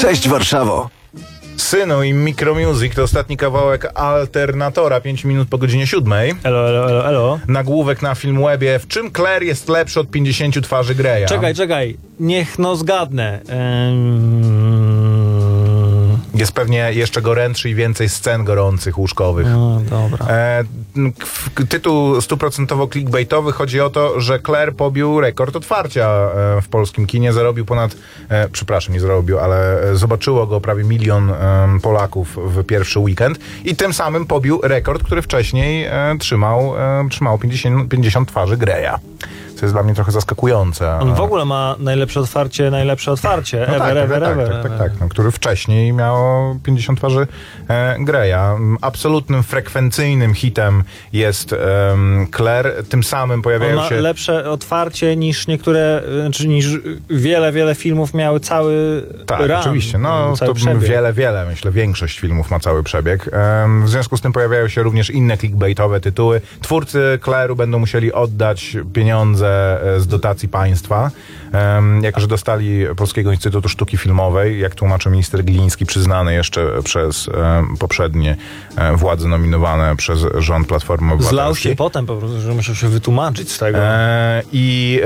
[0.00, 0.90] Cześć Warszawo!
[1.56, 6.12] Synu i Micromusic to ostatni kawałek Alternatora, 5 minut po godzinie 7.
[6.12, 7.38] Elo, elo, elo, elo.
[7.48, 8.78] Nagłówek na Filmwebie.
[8.78, 11.26] W czym Claire jest lepszy od 50 twarzy Greya?
[11.26, 11.96] Czekaj, czekaj.
[12.20, 13.40] Niech no zgadnę.
[13.48, 14.89] Ehm...
[16.40, 19.46] Jest pewnie jeszcze gorętszy i więcej scen gorących, łóżkowych.
[19.46, 20.26] No, dobra.
[20.26, 20.64] E,
[21.68, 27.32] tytuł stuprocentowo clickbaitowy chodzi o to, że Claire pobił rekord otwarcia e, w polskim kinie.
[27.32, 27.96] Zarobił ponad,
[28.28, 33.38] e, przepraszam, nie zarobił, ale e, zobaczyło go prawie milion e, Polaków w pierwszy weekend
[33.64, 38.94] i tym samym pobił rekord, który wcześniej e, trzymał, e, trzymał 50, 50 twarzy Greya.
[39.60, 40.98] Co jest dla mnie trochę zaskakujące.
[40.98, 43.66] On w ogóle ma najlepsze otwarcie, najlepsze otwarcie.
[43.68, 44.78] No ever, tak, ever, tak, ever, tak, tak, ever.
[44.78, 46.16] tak, no, który wcześniej miał
[46.62, 47.26] 50 twarzy
[47.68, 48.54] e, Greya.
[48.56, 52.84] M, Absolutnym frekwencyjnym hitem jest em, Claire.
[52.88, 54.00] Tym samym On pojawiają ma się...
[54.00, 56.68] lepsze otwarcie niż niektóre, znaczy niż
[57.10, 59.98] wiele, wiele filmów miały cały Tak, run, oczywiście.
[59.98, 60.78] No, to przebieg.
[60.78, 63.30] wiele, wiele, myślę, większość filmów ma cały przebieg.
[63.84, 66.40] W związku z tym pojawiają się również inne clickbaitowe tytuły.
[66.62, 71.10] Twórcy Claire'u będą musieli oddać pieniądze e, z dotacji państwa,
[72.02, 77.30] jako że dostali Polskiego Instytutu Sztuki Filmowej, jak tłumaczy minister Gliński, przyznany jeszcze przez
[77.78, 78.36] poprzednie
[78.76, 81.36] e, władze nominowane przez rząd Platformy Obywatelskiej.
[81.36, 83.78] Zlał się potem po prostu, że musiał się wytłumaczyć z tego.
[83.78, 85.00] E, I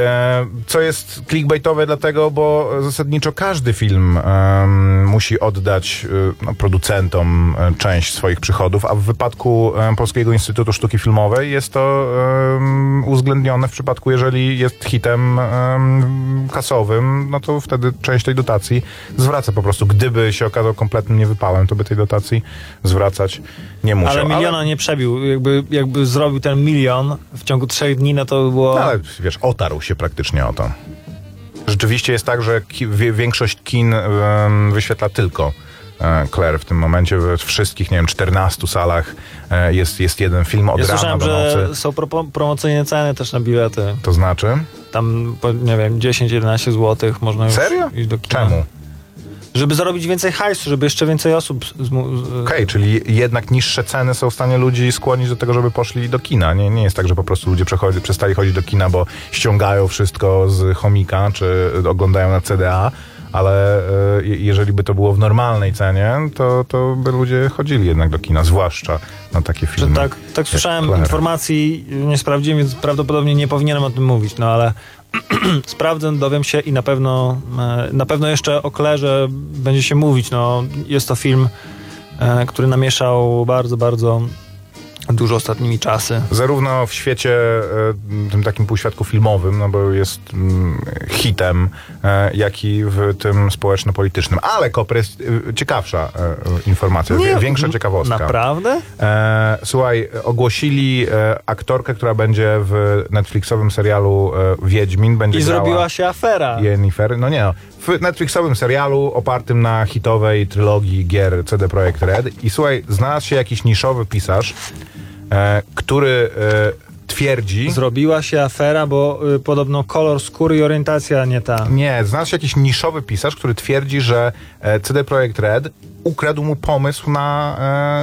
[0.66, 4.18] co jest clickbaitowe dlatego, bo zasadniczo każdy film
[5.04, 6.06] musi oddać
[6.42, 12.08] no, producentom część swoich przychodów, a w wypadku Polskiego Instytutu Sztuki Filmowej jest to
[13.06, 18.82] uwzględnione w przypadku, jeżeli jest hitem em, kasowym, no to wtedy część tej dotacji
[19.16, 19.86] zwraca po prostu.
[19.86, 22.42] Gdyby się okazał kompletnym niewypałem, to by tej dotacji
[22.82, 23.42] zwracać
[23.84, 24.12] nie musiał.
[24.26, 25.24] ale miliona nie przebił.
[25.24, 28.74] Jakby, jakby zrobił ten milion w ciągu trzech dni, no to by było...
[28.74, 30.70] No, ale wiesz, otarł się praktycznie o to.
[31.66, 35.52] Rzeczywiście jest tak, że ki- większość kin em, wyświetla tylko
[36.34, 37.18] Claire w tym momencie.
[37.18, 39.14] We wszystkich, nie wiem, 14 salach
[39.50, 41.76] e, jest, jest jeden film od Ja rana do że nocy.
[41.80, 43.96] są pro, promocyjne ceny też na bilety.
[44.02, 44.46] To znaczy?
[44.92, 47.90] Tam, nie wiem, 10-11 zł można już Serio?
[47.94, 48.40] iść do kina.
[48.40, 48.64] Czemu?
[49.54, 51.64] Żeby zarobić więcej hajsu, żeby jeszcze więcej osób...
[52.44, 56.18] Okej, czyli jednak niższe ceny są w stanie ludzi skłonić do tego, żeby poszli do
[56.18, 56.54] kina.
[56.54, 57.64] Nie, nie jest tak, że po prostu ludzie
[58.02, 62.90] przestali chodzić do kina, bo ściągają wszystko z chomika, czy oglądają na CDA,
[63.34, 63.78] ale
[64.18, 68.10] e, je- jeżeli by to było w normalnej cenie, to, to by ludzie chodzili jednak
[68.10, 68.98] do kina, zwłaszcza
[69.32, 69.96] na takie filmy.
[69.96, 71.00] tak, tak słyszałem Claire.
[71.02, 74.72] informacji, nie sprawdziłem, więc prawdopodobnie nie powinienem o tym mówić, no ale
[75.66, 80.30] sprawdzę, dowiem się i na pewno e, na pewno jeszcze o Klerze będzie się mówić.
[80.30, 81.48] No, jest to film,
[82.18, 84.22] e, który namieszał bardzo, bardzo
[85.12, 86.22] dużo ostatnimi czasy.
[86.30, 91.68] Zarówno w świecie e, tym takim półświadku filmowym, no bo jest mm, hitem,
[92.04, 94.38] e, jak i w tym społeczno-politycznym.
[94.42, 96.08] Ale Koper jest e, ciekawsza
[96.66, 98.18] informacja, Nie, większa ciekawostka.
[98.18, 98.80] Naprawdę?
[99.64, 101.06] Słuchaj, ogłosili
[101.46, 104.32] aktorkę, która będzie w Netflixowym serialu
[104.62, 105.18] Wiedźmin.
[105.18, 106.60] Będzie I zrobiła się afera.
[106.60, 107.18] Jennifer.
[107.18, 107.54] No nie, no.
[107.80, 112.44] w Netflixowym serialu opartym na hitowej trylogii gier CD Projekt Red.
[112.44, 114.54] I słuchaj, znalazł się jakiś niszowy pisarz,
[115.74, 117.70] który e, twierdzi...
[117.70, 121.66] Zrobiła się afera, bo y, podobno kolor skóry i orientacja nie ta.
[121.70, 125.68] Nie, znalazł się jakiś niszowy pisarz, który twierdzi, że e, CD Projekt Red
[126.04, 127.56] ukradł mu pomysł na,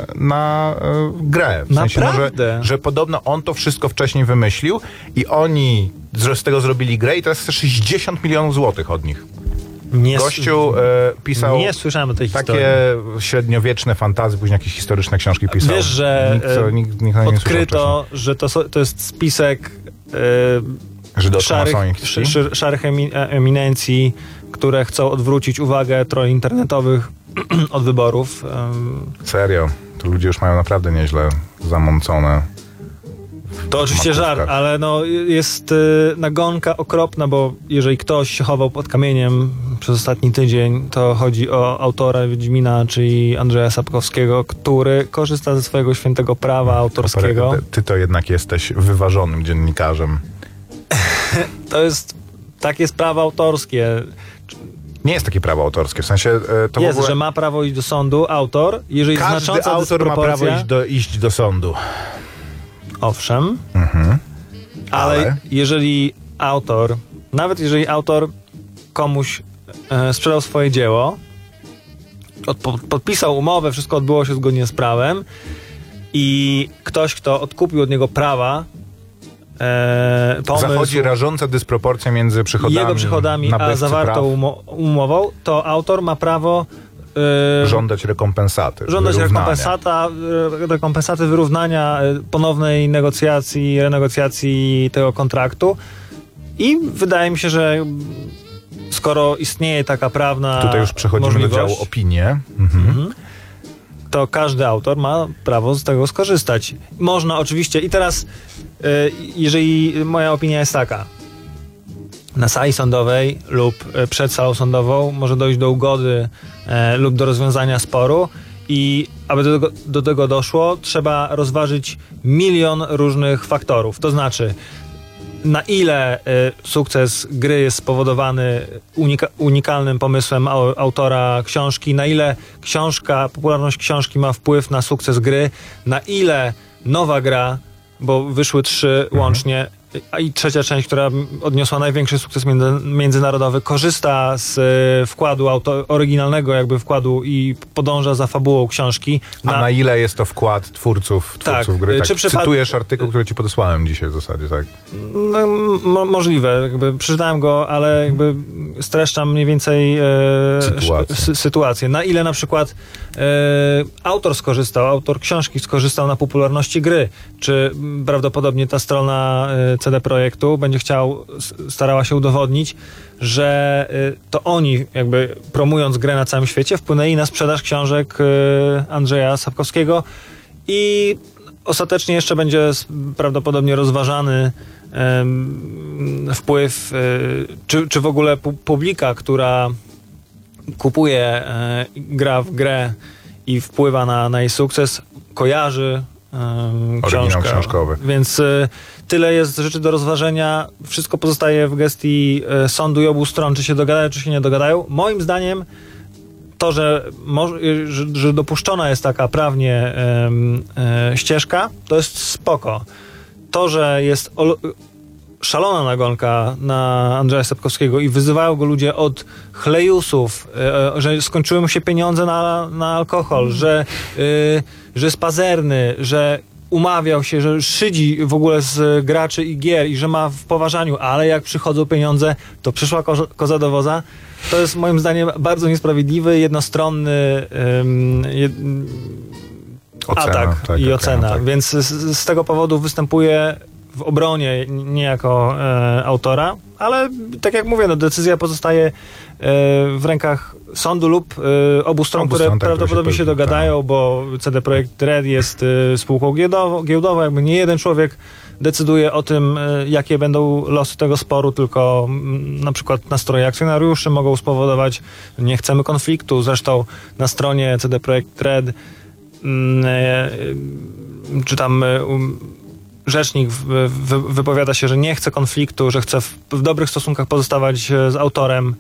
[0.09, 1.63] e, na e, grę.
[1.69, 2.59] W sensie, no, że, Naprawdę?
[2.61, 4.81] że podobno on to wszystko wcześniej wymyślił
[5.15, 9.25] i oni z z tego zrobili grę i teraz chce 60 milionów złotych od nich.
[9.91, 10.81] Nie, Gościu e,
[11.23, 12.61] pisał nie słyszałem o tej historii.
[12.61, 12.75] takie
[13.19, 15.75] średniowieczne fantazy, później jakieś historyczne książki pisał.
[15.75, 19.71] Wiesz, że nikt, co, e, nikt, nikt słyszał odkryto, że to, so- to jest spisek
[21.33, 21.75] e, szarych,
[22.53, 22.89] szarych e-
[23.29, 24.13] eminencji,
[24.51, 27.11] które chcą odwrócić uwagę troli internetowych
[27.69, 28.45] od wyborów.
[29.23, 31.29] Serio, to ludzie już mają naprawdę nieźle
[31.69, 32.41] zamącone.
[33.71, 34.37] To oczywiście makówkach.
[34.37, 35.75] żart, ale no jest y,
[36.17, 41.79] nagonka okropna, bo jeżeli ktoś się chował pod kamieniem przez ostatni tydzień, to chodzi o
[41.79, 47.53] autora Wiedźmina, czyli Andrzeja Sapkowskiego, który korzysta ze swojego świętego prawa autorskiego.
[47.71, 50.19] Ty to jednak jesteś wyważonym dziennikarzem.
[51.69, 52.15] To jest
[52.59, 54.03] takie sprawa autorskie.
[55.05, 57.07] Nie jest takie prawo autorskie, w sensie e, to jest, ogóle...
[57.07, 60.85] że ma prawo iść do sądu autor, jeżeli Każdy znacząca autor ma prawo iść do,
[60.85, 61.73] iść do sądu.
[63.01, 64.17] Owszem, Mhm.
[64.91, 65.35] ale, Ale?
[65.51, 66.95] jeżeli autor,
[67.33, 68.29] nawet jeżeli autor
[68.93, 69.43] komuś
[69.89, 71.17] e, sprzedał swoje dzieło,
[72.47, 75.23] od, po, podpisał umowę, wszystko odbyło się zgodnie z prawem
[76.13, 78.63] i ktoś, kto odkupił od niego prawa
[79.59, 86.01] e, pomysł, Zachodzi rażąca dysproporcja między przychodami jego przychodami, a zawartą praw, umową, to autor
[86.01, 86.65] ma prawo
[87.65, 88.85] żądać rekompensaty.
[88.87, 89.45] żądać wyrównania.
[89.45, 90.09] rekompensata,
[90.63, 95.77] e, rekompensaty wyrównania e, ponownej negocjacji, renegocjacji tego kontraktu.
[96.59, 97.85] I wydaje mi się, że
[98.89, 102.39] skoro istnieje taka prawna Tutaj już przechodzimy do działu opinie.
[102.59, 103.13] Mhm.
[104.11, 106.75] to każdy autor ma prawo z tego skorzystać.
[106.99, 108.25] Można oczywiście, i teraz,
[109.35, 111.05] jeżeli moja opinia jest taka,
[112.35, 113.75] na sali sądowej lub
[114.09, 116.29] przed salą sądową może dojść do ugody
[116.67, 118.29] e, lub do rozwiązania sporu
[118.69, 123.99] i aby do tego, do tego doszło, trzeba rozważyć milion różnych faktorów.
[123.99, 124.53] To znaczy,
[125.45, 126.21] na ile y,
[126.63, 128.67] sukces gry jest spowodowany
[128.97, 135.19] unika- unikalnym pomysłem au- autora książki, na ile książka, popularność książki ma wpływ na sukces
[135.19, 135.49] gry,
[135.85, 136.53] na ile
[136.85, 137.57] nowa gra,
[137.99, 139.67] bo wyszły trzy łącznie,
[140.11, 141.09] a i trzecia część, która
[141.41, 144.57] odniosła największy sukces między, międzynarodowy, korzysta z
[145.03, 149.21] y, wkładu auto, oryginalnego jakby wkładu i podąża za fabułą książki.
[149.45, 151.93] A na ile jest to wkład twórców, twórców Tak, gry?
[151.93, 152.07] y, Tak.
[152.07, 154.65] czy przypad- Cytujesz artykuł, który ci podesłałem dzisiaj w zasadzie, tak?
[155.31, 155.47] No,
[155.83, 158.35] mo- możliwe, jakby przeczytałem go, ale jakby
[158.81, 160.03] streszczam mniej więcej e,
[160.61, 161.15] Sytuację.
[161.15, 161.89] sy- sytuację.
[161.89, 162.75] Na ile na przykład
[163.10, 163.10] e,
[164.03, 167.09] autor skorzystał, autor książki skorzystał na popularności gry,
[167.39, 167.71] czy
[168.05, 171.25] prawdopodobnie ta strona e, CD Projektu będzie chciał,
[171.69, 172.75] starała się udowodnić,
[173.21, 178.93] że e, to oni jakby promując grę na całym świecie wpłynęli na sprzedaż książek e,
[178.93, 180.03] Andrzeja Sapkowskiego
[180.67, 181.17] i
[181.65, 182.71] ostatecznie jeszcze będzie
[183.17, 184.51] prawdopodobnie rozważany
[186.33, 186.93] wpływ,
[187.67, 189.69] czy, czy w ogóle pu- publika, która
[190.77, 192.93] kupuje, e, gra w grę
[193.47, 195.01] i wpływa na, na jej sukces,
[195.33, 196.03] kojarzy
[197.01, 197.41] Oryginał książkę.
[197.41, 197.97] książkowy.
[198.05, 198.69] Więc y,
[199.07, 200.67] tyle jest rzeczy do rozważenia.
[200.87, 204.41] Wszystko pozostaje w gestii e, sądu i obu stron, czy się dogadają, czy się nie
[204.41, 204.85] dogadają.
[204.89, 205.65] Moim zdaniem
[206.57, 207.05] to, że,
[207.63, 212.85] y, że, że dopuszczona jest taka prawnie e, ścieżka, to jest spoko.
[213.51, 214.31] To, że jest
[215.41, 221.61] szalona nagonka na Andrzeja Sapkowskiego i wyzywają go ludzie od chlejusów, e, e, że skończyły
[221.61, 223.85] mu się pieniądze na, na alkohol, że,
[224.17, 224.63] y,
[224.95, 226.39] że jest pazerny, że
[226.69, 230.97] umawiał się, że szydzi w ogóle z graczy i gier i że ma w poważaniu,
[230.97, 234.03] ale jak przychodzą pieniądze, to przyszła ko- koza do woza.
[234.51, 237.45] To jest moim zdaniem bardzo niesprawiedliwy, jednostronny
[237.79, 238.51] ym, jed,
[240.07, 241.27] Ocena, atak tak, i ocena.
[241.27, 241.43] no tak.
[241.43, 243.55] Więc z, z tego powodu występuję
[243.95, 247.09] w obronie nie jako e, autora, ale
[247.41, 248.91] tak jak mówię, no, decyzja pozostaje e,
[249.97, 251.35] w rękach sądu lub
[251.79, 255.01] e, obu stron, Obu które stron, tak, prawdopodobnie się się powie- dogadają, bo CD Projekt
[255.01, 258.17] Red jest e, spółką giełdową, giełdową, jakby nie jeden człowiek
[258.61, 262.07] decyduje o tym, e, jakie będą losy tego sporu, tylko
[262.63, 265.01] na przykład nastroje akcjonariuszy mogą spowodować,
[265.39, 266.41] nie chcemy konfliktu.
[266.41, 266.85] Zresztą
[267.17, 270.29] na stronie CD Projekt Red e,
[271.45, 271.83] czy tam
[273.07, 273.49] rzecznik
[274.29, 278.15] wypowiada się, że nie chce konfliktu, że chce w, w dobrych stosunkach pozostawać e, z
[278.15, 278.75] autorem,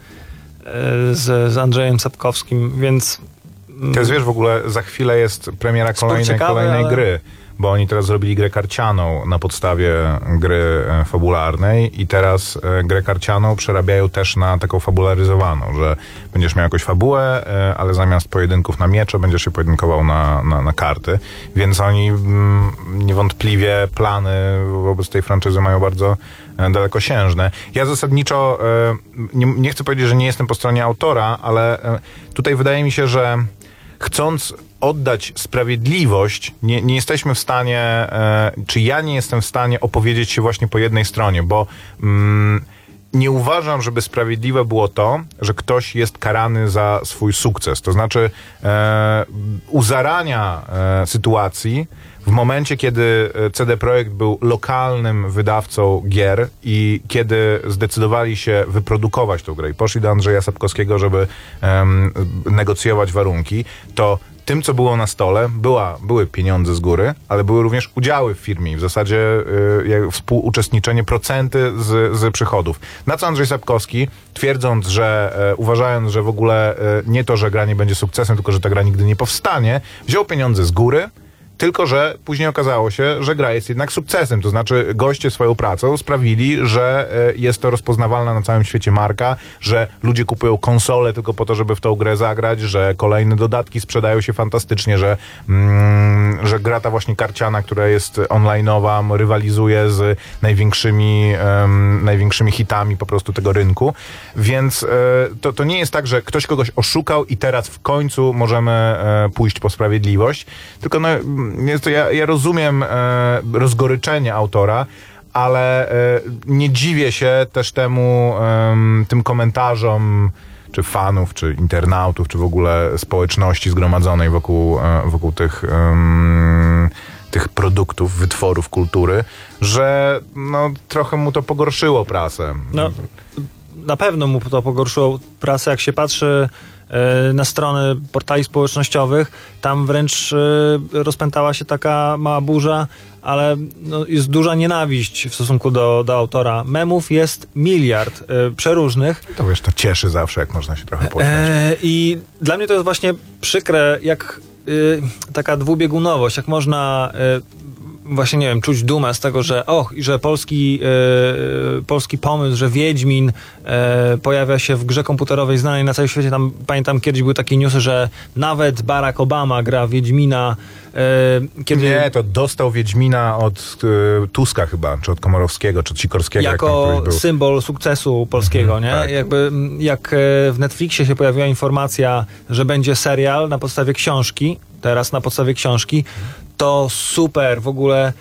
[0.65, 0.71] e,
[1.15, 3.21] z, z Andrzejem Sapkowskim, więc
[3.69, 7.19] mm, To jest, wiesz, w ogóle za chwilę jest premiera kolejnej, kolejnej ale- gry,
[7.59, 9.93] bo oni teraz zrobili grę karcianą na podstawie
[10.39, 15.95] gry e, fabularnej i teraz e, grę karcianą przerabiają też na taką fabularyzowaną, że
[16.33, 20.61] będziesz miał jakąś fabułę, e, ale zamiast pojedynków na miecze będziesz się pojedynkował na, na,
[20.61, 21.19] na karty,
[21.55, 24.31] więc oni mm, niewątpliwie plany
[24.83, 26.17] wobec tej franczyzy mają bardzo
[26.57, 27.51] dalekosiężne.
[27.75, 28.59] Ja zasadniczo
[29.33, 31.77] nie, nie chcę powiedzieć, że nie jestem po stronie autora, ale
[32.33, 33.37] tutaj wydaje mi się, że
[34.01, 39.79] chcąc oddać sprawiedliwość, nie, nie jesteśmy w stanie, e, czy ja nie jestem w stanie
[39.79, 41.67] opowiedzieć się właśnie po jednej stronie, bo
[42.03, 42.65] mm,
[43.13, 47.81] nie uważam, żeby sprawiedliwe było to, że ktoś jest karany za swój sukces.
[47.81, 48.31] To znaczy
[48.63, 49.25] e,
[49.69, 50.61] u zarania
[51.01, 51.87] e, sytuacji,
[52.27, 59.43] w momencie, kiedy e, CD Projekt był lokalnym wydawcą gier i kiedy zdecydowali się wyprodukować
[59.43, 61.27] tą grę i poszli do Andrzeja Sapkowskiego, żeby
[62.45, 63.65] negocjować warunki,
[63.95, 68.35] to tym, co było na stole, była, były pieniądze z góry, ale były również udziały
[68.35, 69.17] w firmie w zasadzie
[69.83, 72.79] y, jak współuczestniczenie, procenty z, z przychodów.
[73.07, 77.51] Na co Andrzej Sapkowski, twierdząc, że e, uważając, że w ogóle e, nie to, że
[77.51, 81.09] gra nie będzie sukcesem, tylko że ta gra nigdy nie powstanie, wziął pieniądze z góry,
[81.61, 84.41] tylko, że później okazało się, że gra jest jednak sukcesem.
[84.41, 89.35] To znaczy goście swoją pracą sprawili, że e, jest to rozpoznawalna na całym świecie marka,
[89.59, 93.81] że ludzie kupują konsole tylko po to, żeby w tą grę zagrać, że kolejne dodatki
[93.81, 95.17] sprzedają się fantastycznie, że,
[95.49, 102.97] mm, że gra ta właśnie karciana, która jest online'owa, rywalizuje z największymi, em, największymi hitami
[102.97, 103.93] po prostu tego rynku.
[104.35, 104.87] Więc e,
[105.41, 109.29] to, to nie jest tak, że ktoś kogoś oszukał i teraz w końcu możemy e,
[109.33, 110.45] pójść po sprawiedliwość.
[110.79, 111.07] Tylko no,
[111.57, 112.87] jest to, ja, ja rozumiem e,
[113.53, 114.85] rozgoryczenie autora,
[115.33, 120.31] ale e, nie dziwię się też temu, em, tym komentarzom
[120.71, 125.63] czy fanów, czy internautów, czy w ogóle społeczności zgromadzonej wokół, e, wokół tych,
[127.31, 129.23] tych produktów, wytworów kultury,
[129.61, 132.55] że no, trochę mu to pogorszyło prasę.
[132.73, 132.91] No,
[133.75, 136.49] na pewno mu to pogorszyło prasę, jak się patrzy
[137.33, 139.31] na strony portali społecznościowych,
[139.61, 142.87] tam wręcz e, rozpętała się taka mała burza,
[143.21, 146.63] ale no, jest duża nienawiść w stosunku do, do autora.
[146.63, 149.23] Memów jest miliard e, przeróżnych.
[149.37, 151.33] To wiesz, to cieszy zawsze, jak można się trochę pośmiać.
[151.39, 155.01] E, I dla mnie to jest właśnie przykre, jak y,
[155.33, 157.11] taka dwubiegunowość, jak można
[157.47, 157.70] y,
[158.05, 160.79] właśnie, nie wiem, czuć dumę z tego, że och, że polski,
[161.79, 166.29] y, polski pomysł, że Wiedźmin y, pojawia się w grze komputerowej znanej na całym świecie.
[166.29, 170.55] Tam pamiętam kiedyś były takie newsy, że nawet Barack Obama gra Wiedźmina.
[171.57, 173.77] Y, kiedy Nie, to dostał Wiedźmina od
[174.31, 176.43] Tuska chyba, czy od Komorowskiego, czy od Sikorskiego.
[176.43, 177.11] jak jako był.
[177.11, 178.91] symbol sukcesu polskiego, nie?
[178.91, 179.11] tak.
[179.11, 180.15] Jakby jak
[180.51, 186.03] w Netflixie się pojawiła informacja, że będzie serial na podstawie książki, teraz na podstawie książki,
[186.61, 188.13] to super, w ogóle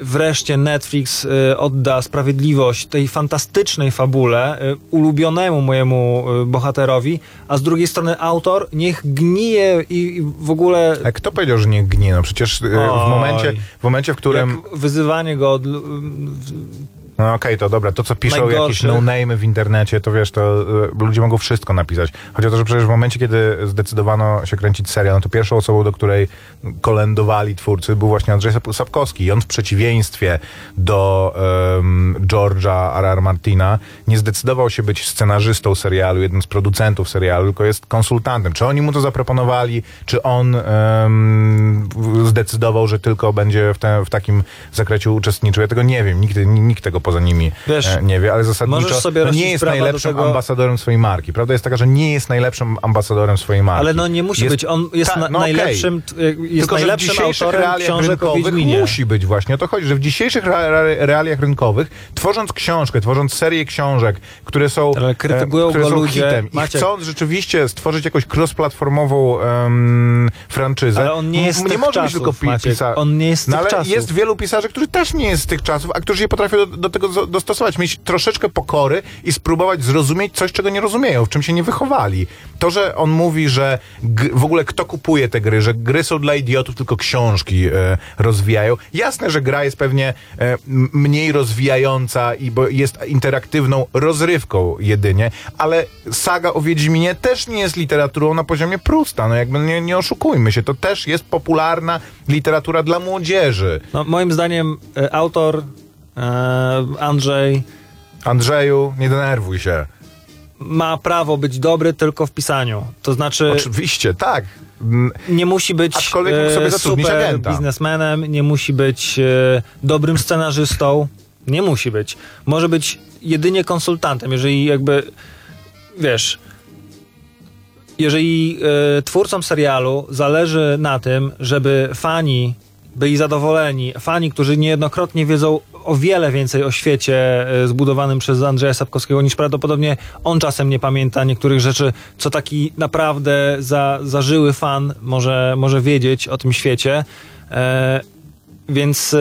[0.00, 7.62] wreszcie Netflix y, odda sprawiedliwość tej fantastycznej fabule, y, ulubionemu mojemu y, bohaterowi, a z
[7.62, 12.12] drugiej strony autor niech gnije i, w ogóle A kto powiedział, że nie gnie?
[12.12, 14.50] No przecież w momencie, w momencie, w którym...
[14.50, 15.62] jak wyzywanie go od,
[17.18, 18.62] No okej, to dobra, to co piszą Najgorszy.
[18.62, 22.12] jakieś no-name'y w internecie, to wiesz, to y, ludzie mogą wszystko napisać.
[22.34, 25.56] Chodzi o to, że przecież w momencie, kiedy zdecydowano się kręcić serial, no to pierwszą
[25.56, 26.28] osobą, do której
[26.80, 29.24] kolędowali twórcy, był właśnie Andrzej Sap- Sapkowski.
[29.24, 30.38] I on w przeciwieństwie
[30.76, 31.34] do
[31.76, 33.22] um, George'a R.R.
[33.22, 38.52] Martina nie zdecydował się być scenarzystą serialu, jednym z producentów serialu, tylko jest konsultantem.
[38.52, 41.88] Czy oni mu to zaproponowali, czy on em,
[42.24, 45.60] zdecydował, że tylko będzie w, te, w takim zakresie uczestniczył?
[45.60, 46.20] Ja tego nie wiem.
[46.20, 50.10] Nikt, nikt tego poza nimi Wiesz, e, nie wie, ale zasadniczo no, nie jest najlepszym
[50.10, 51.32] tego- ambasadorem swojej marki.
[51.32, 53.80] Prawda jest taka, że nie jest najlepszym ambasadorem swojej marki.
[53.80, 54.64] Ale no nie musi Jest- być.
[54.64, 58.22] On jest Ta- no najlepszym, t- jest Tylko, że w najlepszym dzisiejszych autorem realiach książek
[58.22, 58.80] o rynkowych Wiedźminie.
[58.80, 59.54] musi być właśnie.
[59.54, 64.16] O to chodzi, że w dzisiejszych re- re- realiach rynkowych, tworząc książkę, tworząc serię książek,
[64.44, 66.12] które są, Ale krytykują e, które go są ludzie.
[66.12, 66.80] hitem i Maciek.
[66.80, 72.12] chcąc rzeczywiście stworzyć jakąś cross-platformową em, franczyzę, Ale on nie jest nie może być czasów,
[72.12, 72.72] tylko pi- Maciek.
[72.72, 73.92] pisa- On nie jest z no, tych ale czasów.
[73.92, 76.66] jest wielu pisarzy, którzy też nie jest z tych czasów, a którzy się potrafią do,
[76.66, 81.28] do tego zo- dostosować, mieć troszeczkę pokory i spróbować zrozumieć coś, czego nie rozumieją, w
[81.28, 82.26] czym się nie wychowali.
[82.58, 83.78] To, że on mówi, że
[84.32, 88.76] w ogóle kto kupuje te gry, że gry są dla idiotów, tylko książki e, rozwijają.
[88.94, 90.56] Jasne, że gra jest pewnie e,
[90.92, 97.76] mniej rozwijająca i bo jest interaktywną rozrywką jedynie, ale saga o Wiedźminie też nie jest
[97.76, 99.28] literaturą na poziomie Prusta.
[99.28, 103.80] No jakby nie, nie oszukujmy się, to też jest popularna literatura dla młodzieży.
[103.92, 105.62] No, moim zdaniem e, autor
[107.00, 107.62] Andrzej
[108.24, 109.86] Andrzeju, nie denerwuj się.
[110.58, 112.86] ma prawo być dobry tylko w pisaniu.
[113.02, 114.44] To znaczy Oczywiście, tak.
[114.82, 117.50] Mm, nie musi być Aczkolwiek mógł sobie e, zatrudnić super agenta.
[117.50, 121.08] biznesmenem, nie musi być e, dobrym scenarzystą.
[121.46, 122.16] Nie musi być.
[122.46, 125.02] Może być jedynie konsultantem, jeżeli jakby
[125.98, 126.38] wiesz,
[127.98, 128.58] jeżeli
[128.98, 132.54] e, twórcom serialu zależy na tym, żeby fani
[132.98, 138.74] byli zadowoleni, fani, którzy niejednokrotnie wiedzą o wiele więcej o świecie e, zbudowanym przez Andrzeja
[138.74, 144.94] Sapkowskiego niż prawdopodobnie on czasem nie pamięta niektórych rzeczy, co taki naprawdę za, zażyły fan
[145.02, 147.04] może, może wiedzieć o tym świecie.
[147.50, 148.00] E,
[148.68, 149.18] więc e,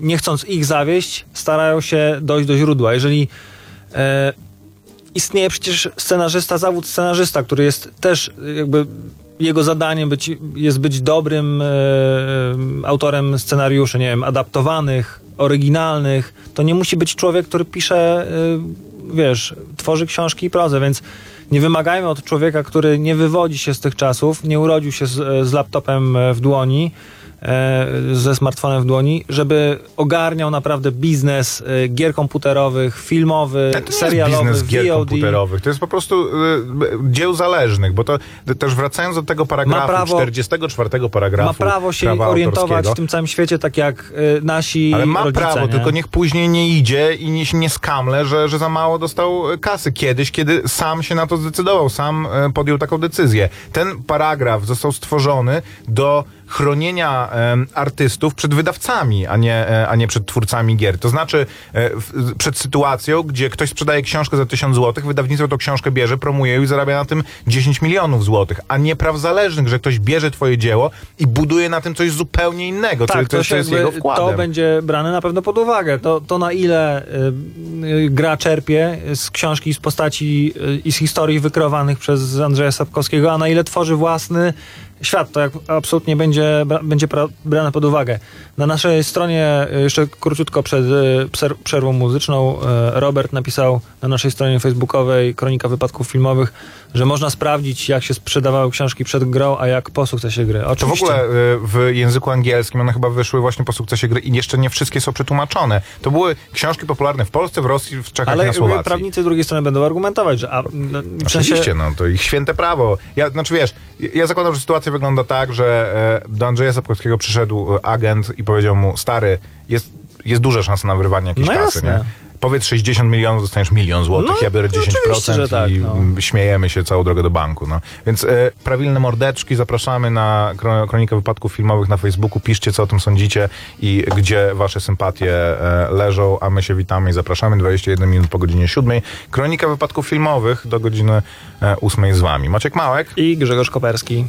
[0.00, 2.94] nie chcąc ich zawieść, starają się dojść do źródła.
[2.94, 3.28] Jeżeli
[3.94, 4.32] e,
[5.14, 8.86] istnieje przecież scenarzysta, zawód scenarzysta, który jest też y, jakby
[9.40, 11.68] jego zadaniem być, jest być dobrym e, e,
[12.84, 16.34] autorem scenariuszy, nie wiem, adaptowanych, oryginalnych.
[16.54, 21.02] To nie musi być człowiek, który pisze, e, wiesz, tworzy książki i prozę, więc
[21.50, 25.48] nie wymagajmy od człowieka, który nie wywodzi się z tych czasów, nie urodził się z,
[25.48, 26.90] z laptopem w dłoni,
[28.12, 33.98] ze smartfonem w dłoni, żeby ogarniał naprawdę biznes e, gier komputerowych, filmowy, To nie jest
[33.98, 34.98] serialowy, biznes gier VOD.
[34.98, 35.60] komputerowych.
[35.60, 36.30] To jest po prostu y,
[37.10, 41.92] dzieł zależnych, bo to to też wracając do tego paragrafu, prawo- 44 paragrafu Ma prawo
[41.92, 45.68] się orientować w tym całym świecie, tak jak e, nasi Ale ma rodzice, prawo, nie?
[45.68, 49.92] tylko niech później nie idzie i nie, nie skamle, że, że za mało dostał kasy
[49.92, 53.48] kiedyś, kiedy sam się na to zdecydował, sam e, podjął taką decyzję.
[53.72, 57.28] Ten paragraf został stworzony do chronienia
[57.74, 60.98] artystów przed wydawcami, a nie, e, a nie przed twórcami gier.
[60.98, 61.90] To znaczy e,
[62.38, 66.62] przed sytuacją, gdzie ktoś sprzedaje książkę za 1000 złotych, wydawnictwo tą książkę bierze, promuje ją
[66.62, 70.58] i zarabia na tym 10 milionów złotych, a nie praw zależnych, że ktoś bierze twoje
[70.58, 74.26] dzieło i buduje na tym coś zupełnie innego, Tak, co, się co jest jego wkładem.
[74.26, 75.98] To będzie brane na pewno pod uwagę.
[75.98, 77.06] To, to na ile y,
[77.86, 83.32] y, gra czerpie z książki, z postaci y, i z historii wykreowanych przez Andrzeja Sapkowskiego,
[83.32, 84.52] a na ile tworzy własny
[85.02, 85.32] świat.
[85.32, 87.08] To jak absolutnie będzie, będzie
[87.44, 88.18] brane pod uwagę.
[88.56, 92.64] Na naszej stronie, y, jeszcze króciutko przed y, pser- przerwą muzyczną, y,
[93.00, 96.52] Robert napisał na naszej stronie facebookowej Kronika Wypadków Filmowych,
[96.94, 100.60] że można sprawdzić, jak się sprzedawały książki przed grą, a jak po sukcesie gry.
[100.60, 101.04] To w Oczywiście.
[101.06, 104.70] ogóle y, w języku angielskim one chyba wyszły właśnie po sukcesie gry i jeszcze nie
[104.70, 105.80] wszystkie są przetłumaczone.
[106.02, 108.84] To były książki popularne w Polsce, w Rosji, w Czechach i Ale na Słowacji.
[108.84, 112.54] prawnicy z drugiej strony będą argumentować, że a, no, sensie, Oczywiście, no to ich święte
[112.54, 112.98] prawo.
[113.16, 113.74] Ja, znaczy wiesz,
[114.14, 115.92] ja zakładam, że sytuacja wygląda tak, że
[116.24, 119.90] e, do Andrzeja Sapkowskiego przyszedł e, agent i powiedział mu, stary, jest,
[120.24, 121.98] jest duża szansa na wyrwanie jakiejś No kasy, jasne.
[121.98, 122.27] nie?
[122.40, 126.20] Powiedz 60 milionów, dostaniesz milion złotych, No, ja biorę 10% oczywiście, że tak, i no.
[126.20, 127.66] śmiejemy się całą drogę do banku.
[127.66, 127.80] No.
[128.06, 132.40] Więc e, prawilne mordeczki zapraszamy na kro, Kronikę Wypadków Filmowych na Facebooku.
[132.40, 133.48] Piszcie, co o tym sądzicie
[133.80, 137.58] i gdzie wasze sympatie e, leżą, a my się witamy i zapraszamy.
[137.58, 139.00] 21 minut po godzinie 7.
[139.30, 141.22] Kronika Wypadków Filmowych do godziny
[141.62, 142.48] e, 8 z wami.
[142.48, 143.12] Maciek Małek.
[143.16, 144.24] I Grzegorz Koperski.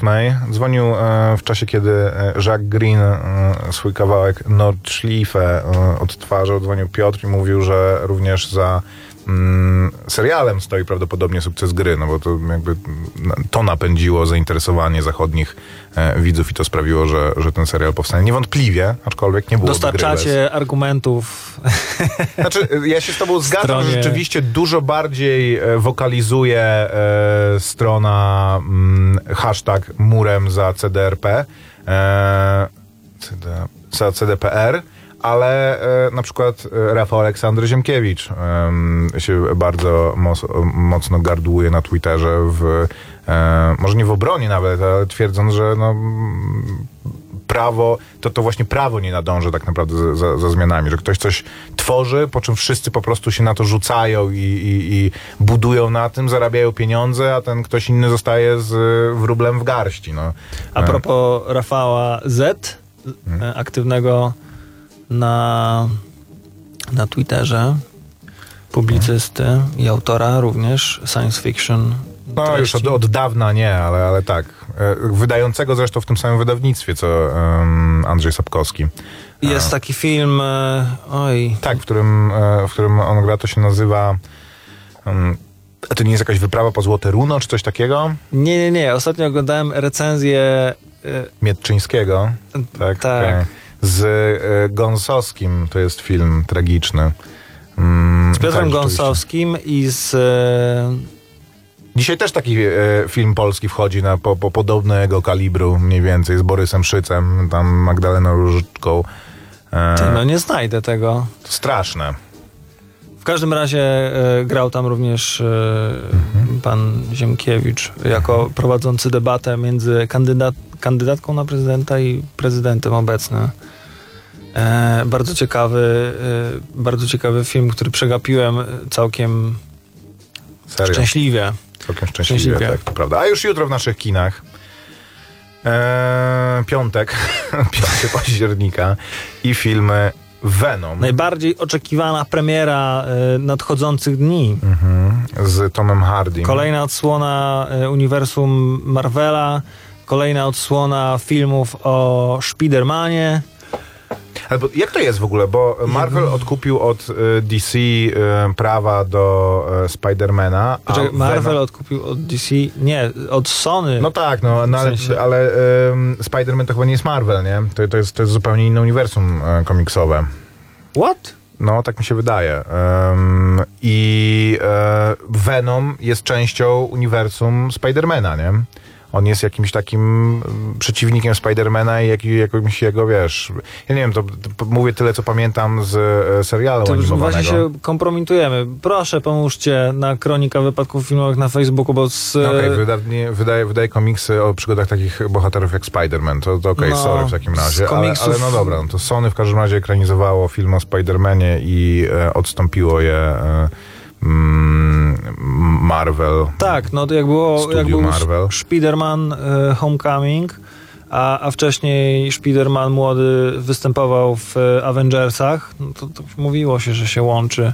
[0.00, 6.60] Ósmej dzwonił e, w czasie, kiedy e, Jacques Green e, swój kawałek Nordschleife e, odtwarzał.
[6.60, 8.82] Dzwonił Piotr i mówił, że również za
[9.28, 12.76] mm, serialem stoi prawdopodobnie sukces gry, no bo to jakby
[13.50, 15.56] to napędziło zainteresowanie zachodnich
[15.96, 18.24] e, widzów i to sprawiło, że, że ten serial powstanie.
[18.24, 19.68] Niewątpliwie, aczkolwiek nie było.
[19.68, 21.60] Dostarczacie argumentów.
[22.40, 26.90] Znaczy, ja się z tobą zgadzam, Stronie- że rzeczywiście dużo bardziej e, wokalizuje e,
[27.58, 31.44] strona mm, hashtag murem za CDRP,
[31.88, 32.66] e,
[33.18, 33.46] CD,
[33.90, 34.82] za CDPR,
[35.22, 41.82] ale e, na przykład e, Rafał Aleksandr Ziemkiewicz em, się bardzo moc, mocno gardłuje na
[41.82, 42.86] Twitterze w,
[43.28, 45.94] e, może nie w obronie nawet, ale twierdząc, że no,
[47.46, 51.44] prawo, to, to właśnie prawo nie nadąży tak naprawdę za, za, zmianami, że ktoś coś
[51.76, 56.10] tworzy, po czym wszyscy po prostu się na to rzucają i, i, i budują na
[56.10, 58.72] tym, zarabiają pieniądze, a ten ktoś inny zostaje z
[59.16, 60.12] wróblem w garści.
[60.12, 60.32] No.
[60.74, 62.78] A propos Rafała Z,
[63.40, 64.32] e, aktywnego
[65.10, 65.88] na,
[66.92, 67.76] na Twitterze,
[68.72, 69.44] publicysty
[69.76, 71.94] i autora również science fiction.
[72.36, 72.88] No już od, treści.
[72.88, 74.46] od dawna nie, ale, ale tak.
[74.78, 77.06] E, Wydającego zresztą w tym samym wydawnictwie, co
[77.60, 78.86] em, Andrzej Sapkowski.
[79.42, 83.60] Jest taki film, e, oj, Tak, w którym, e, w którym on gra, to się
[83.60, 84.16] nazywa...
[85.06, 85.36] em,
[85.90, 88.14] a to nie jest jakaś wyprawa po Złote Runo, czy coś takiego?
[88.32, 90.40] nie, nie, nie, ostatnio oglądałem recenzję
[91.04, 92.30] e, Mietczyńskiego.
[92.78, 92.98] Tak.
[92.98, 93.24] Tak.
[93.26, 93.59] okej.
[93.82, 97.12] Z e, Gąsowskim to jest film tragiczny.
[97.78, 98.72] Mm, z Piotrem tak.
[98.72, 101.20] Gąsowskim i z e,
[101.96, 102.70] Dzisiaj też taki e,
[103.08, 108.36] film polski wchodzi na po, po podobnego kalibru mniej więcej z Borysem Szycem, tam Magdaleną
[108.36, 109.04] Różyczką.
[109.72, 111.26] E, Ty, no nie znajdę tego.
[111.42, 112.14] to straszne.
[113.20, 113.80] W każdym razie
[114.40, 115.92] e, grał tam również e,
[116.62, 123.48] pan Ziemkiewicz jako prowadzący debatę między kandydat, kandydatką na prezydenta i prezydentem obecnym.
[124.54, 126.12] E, bardzo ciekawy,
[126.76, 128.56] e, bardzo ciekawy film, który przegapiłem
[128.90, 129.58] całkiem
[130.66, 130.94] Serio.
[130.94, 131.52] szczęśliwie.
[131.86, 132.68] Całkiem szczęśliwie, Szczęśliwie.
[132.72, 133.18] tak, to prawda.
[133.18, 134.42] A już jutro w naszych kinach.
[135.64, 137.16] E, piątek,
[137.72, 138.96] 5 października
[139.44, 144.58] i filmy Venom Najbardziej oczekiwana premiera e, nadchodzących dni.
[144.62, 146.44] mhm, z Tomem Hardym.
[146.44, 149.62] Kolejna odsłona e, uniwersum Marvela,
[150.06, 153.42] kolejna odsłona filmów o Spidermanie.
[154.50, 155.48] Albo jak to jest w ogóle?
[155.48, 157.06] Bo Marvel odkupił od
[157.38, 160.78] e, DC e, prawa do e, Spidermana.
[160.84, 164.00] a Poczekaj, Marvel Venom- odkupił od DC, nie, od Sony.
[164.00, 165.50] No tak, no, no W ale, sensie- ale
[166.22, 167.62] Spider-Man to chyba nie jest Marvel, nie?
[167.74, 170.24] To, to, jest, to jest zupełnie inne uniwersum komiksowe.
[170.96, 171.34] What?
[171.60, 172.64] No, tak mi się wydaje.
[172.64, 178.52] Em, I e, Venom jest częścią uniwersum Spidermana, nie?
[179.12, 183.52] On jest jakimś takim mm, przeciwnikiem Spidermana i jak, jakimś jego, wiesz...
[183.88, 184.22] Ja nie wiem, to,
[184.56, 185.96] to mówię tyle, co pamiętam z
[186.40, 187.30] e, serialu To animowanego.
[187.32, 188.66] właśnie się kompromitujemy.
[188.82, 192.34] Proszę, pomóżcie na Kronika Wypadków Filmowych na Facebooku, bo z...
[192.34, 196.40] No Okej, wydawnie- wydaje, wydaje komiksy o przygodach takich bohaterów jak Spider-Man.
[196.40, 197.88] To, to okej, No, sorry w takim razie.
[197.88, 201.58] Ale, komiksów- ale no dobra, no to Sony w każdym razie ekranizowało film o Spider-Manie
[201.62, 203.68] i e, odstąpiło je e,
[204.22, 205.16] mm,
[206.04, 206.46] Marvel.
[206.58, 208.46] Tak, no to jak było, jak był Marvel.
[208.46, 209.32] Spider-Man
[209.70, 210.60] e, Homecoming,
[211.10, 217.22] a, a wcześniej Spider-Man młody występował w Avengersach, no to, to mówiło się, że się
[217.22, 217.72] łączy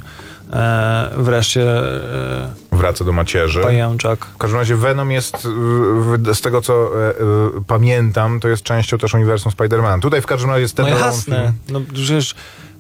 [0.53, 3.61] e, wreszcie e, Wraca do macierzy.
[3.61, 4.25] pajęczak.
[4.25, 5.49] W każdym razie Venom jest,
[6.35, 7.15] z tego co e, e,
[7.67, 10.01] pamiętam, to jest częścią też uniwersum Spider-Man.
[10.01, 12.35] Tutaj w każdym razie jest No ten jasne, no przecież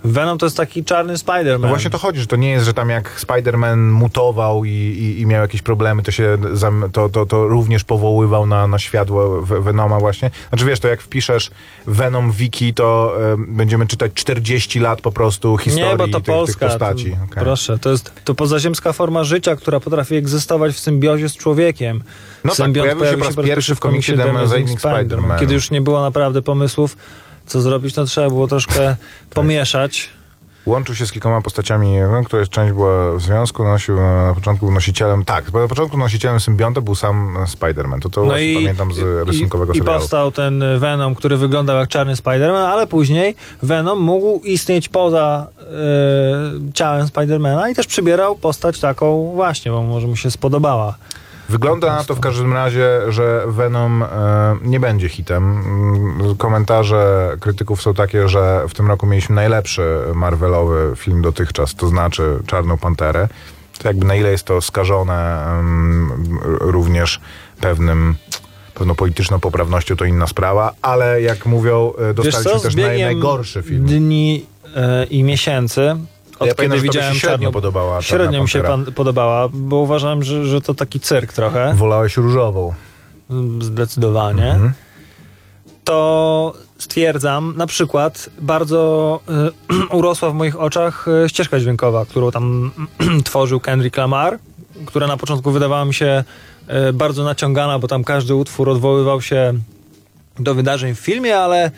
[0.04, 1.61] Venom to jest taki czarny Spider-Man.
[1.61, 5.20] No właśnie to chodzi, że to nie jest, że tam jak Spider-Man mutował i, i,
[5.20, 9.42] i miał jakieś problemy, to się zam, to, to, to również powoływał na, na światło
[9.42, 10.30] Ve- Venoma właśnie.
[10.48, 11.50] Znaczy wiesz, to jak wpiszesz
[11.87, 16.24] Venom Wiki, to e, będziemy czytać 40 lat po prostu historii Nie, bo to tych,
[16.24, 16.66] tych Polska.
[16.66, 17.11] postaci.
[17.11, 17.42] To, Okej.
[17.42, 22.02] Proszę, to jest to pozaziemska forma życia, która potrafi egzystować w symbiozie z człowiekiem.
[22.44, 25.40] No tak, Symbiont pojawił się po raz pierwszy w komiksie The Amazing Spider-Man.
[25.40, 26.96] Kiedy już nie było naprawdę pomysłów,
[27.46, 28.96] co zrobić, to trzeba było troszkę
[29.30, 30.09] pomieszać.
[30.66, 35.24] Łączył się z kilkoma postaciami, no, której część była w związku, nosił na początku nosicielem,
[35.24, 39.28] tak, na początku nosicielem symbionta był sam Spider-Man, to to No właśnie i, pamiętam z
[39.28, 39.98] rysunkowego i, i serialu.
[40.00, 45.64] powstał ten Venom, który wyglądał jak czarny Spider-Man, ale później Venom mógł istnieć poza e,
[46.74, 50.94] ciałem Spidermana i też przybierał postać taką właśnie, bo może mu się spodobała.
[51.48, 54.06] Wygląda na to w każdym razie, że Venom e,
[54.62, 55.44] nie będzie hitem.
[55.44, 61.88] Mm, Komentarze krytyków są takie, że w tym roku mieliśmy najlepszy Marvelowy film dotychczas, to
[61.88, 63.28] znaczy Czarną Panterę.
[63.78, 65.46] To jakby na ile jest to skażone
[66.61, 67.20] również
[67.61, 68.14] pewnym
[68.74, 73.87] pewną polityczną poprawnością to inna sprawa, ale jak mówią, e, dostaliśmy też naj, najgorszy film.
[73.87, 75.96] dni e, i miesięcy
[76.38, 79.77] od Ja kiedy pamiętam, widziałem się średnio czarną- podobała Średnio mi się pan podobała, bo
[79.77, 81.75] uważałem, że, że to taki cyrk trochę.
[81.75, 82.75] Wolałeś różową.
[83.61, 84.51] Zdecydowanie.
[84.51, 84.72] Mhm.
[85.85, 89.20] To stwierdzam, na przykład bardzo
[89.70, 92.70] y, urosła w moich oczach y, ścieżka dźwiękowa, którą tam
[93.25, 94.38] tworzył Kendrick Lamar,
[94.87, 96.25] która na początku wydawała mi się
[96.88, 99.55] y, bardzo naciągana, bo tam każdy utwór odwoływał się
[100.38, 101.70] do wydarzeń w filmie, ale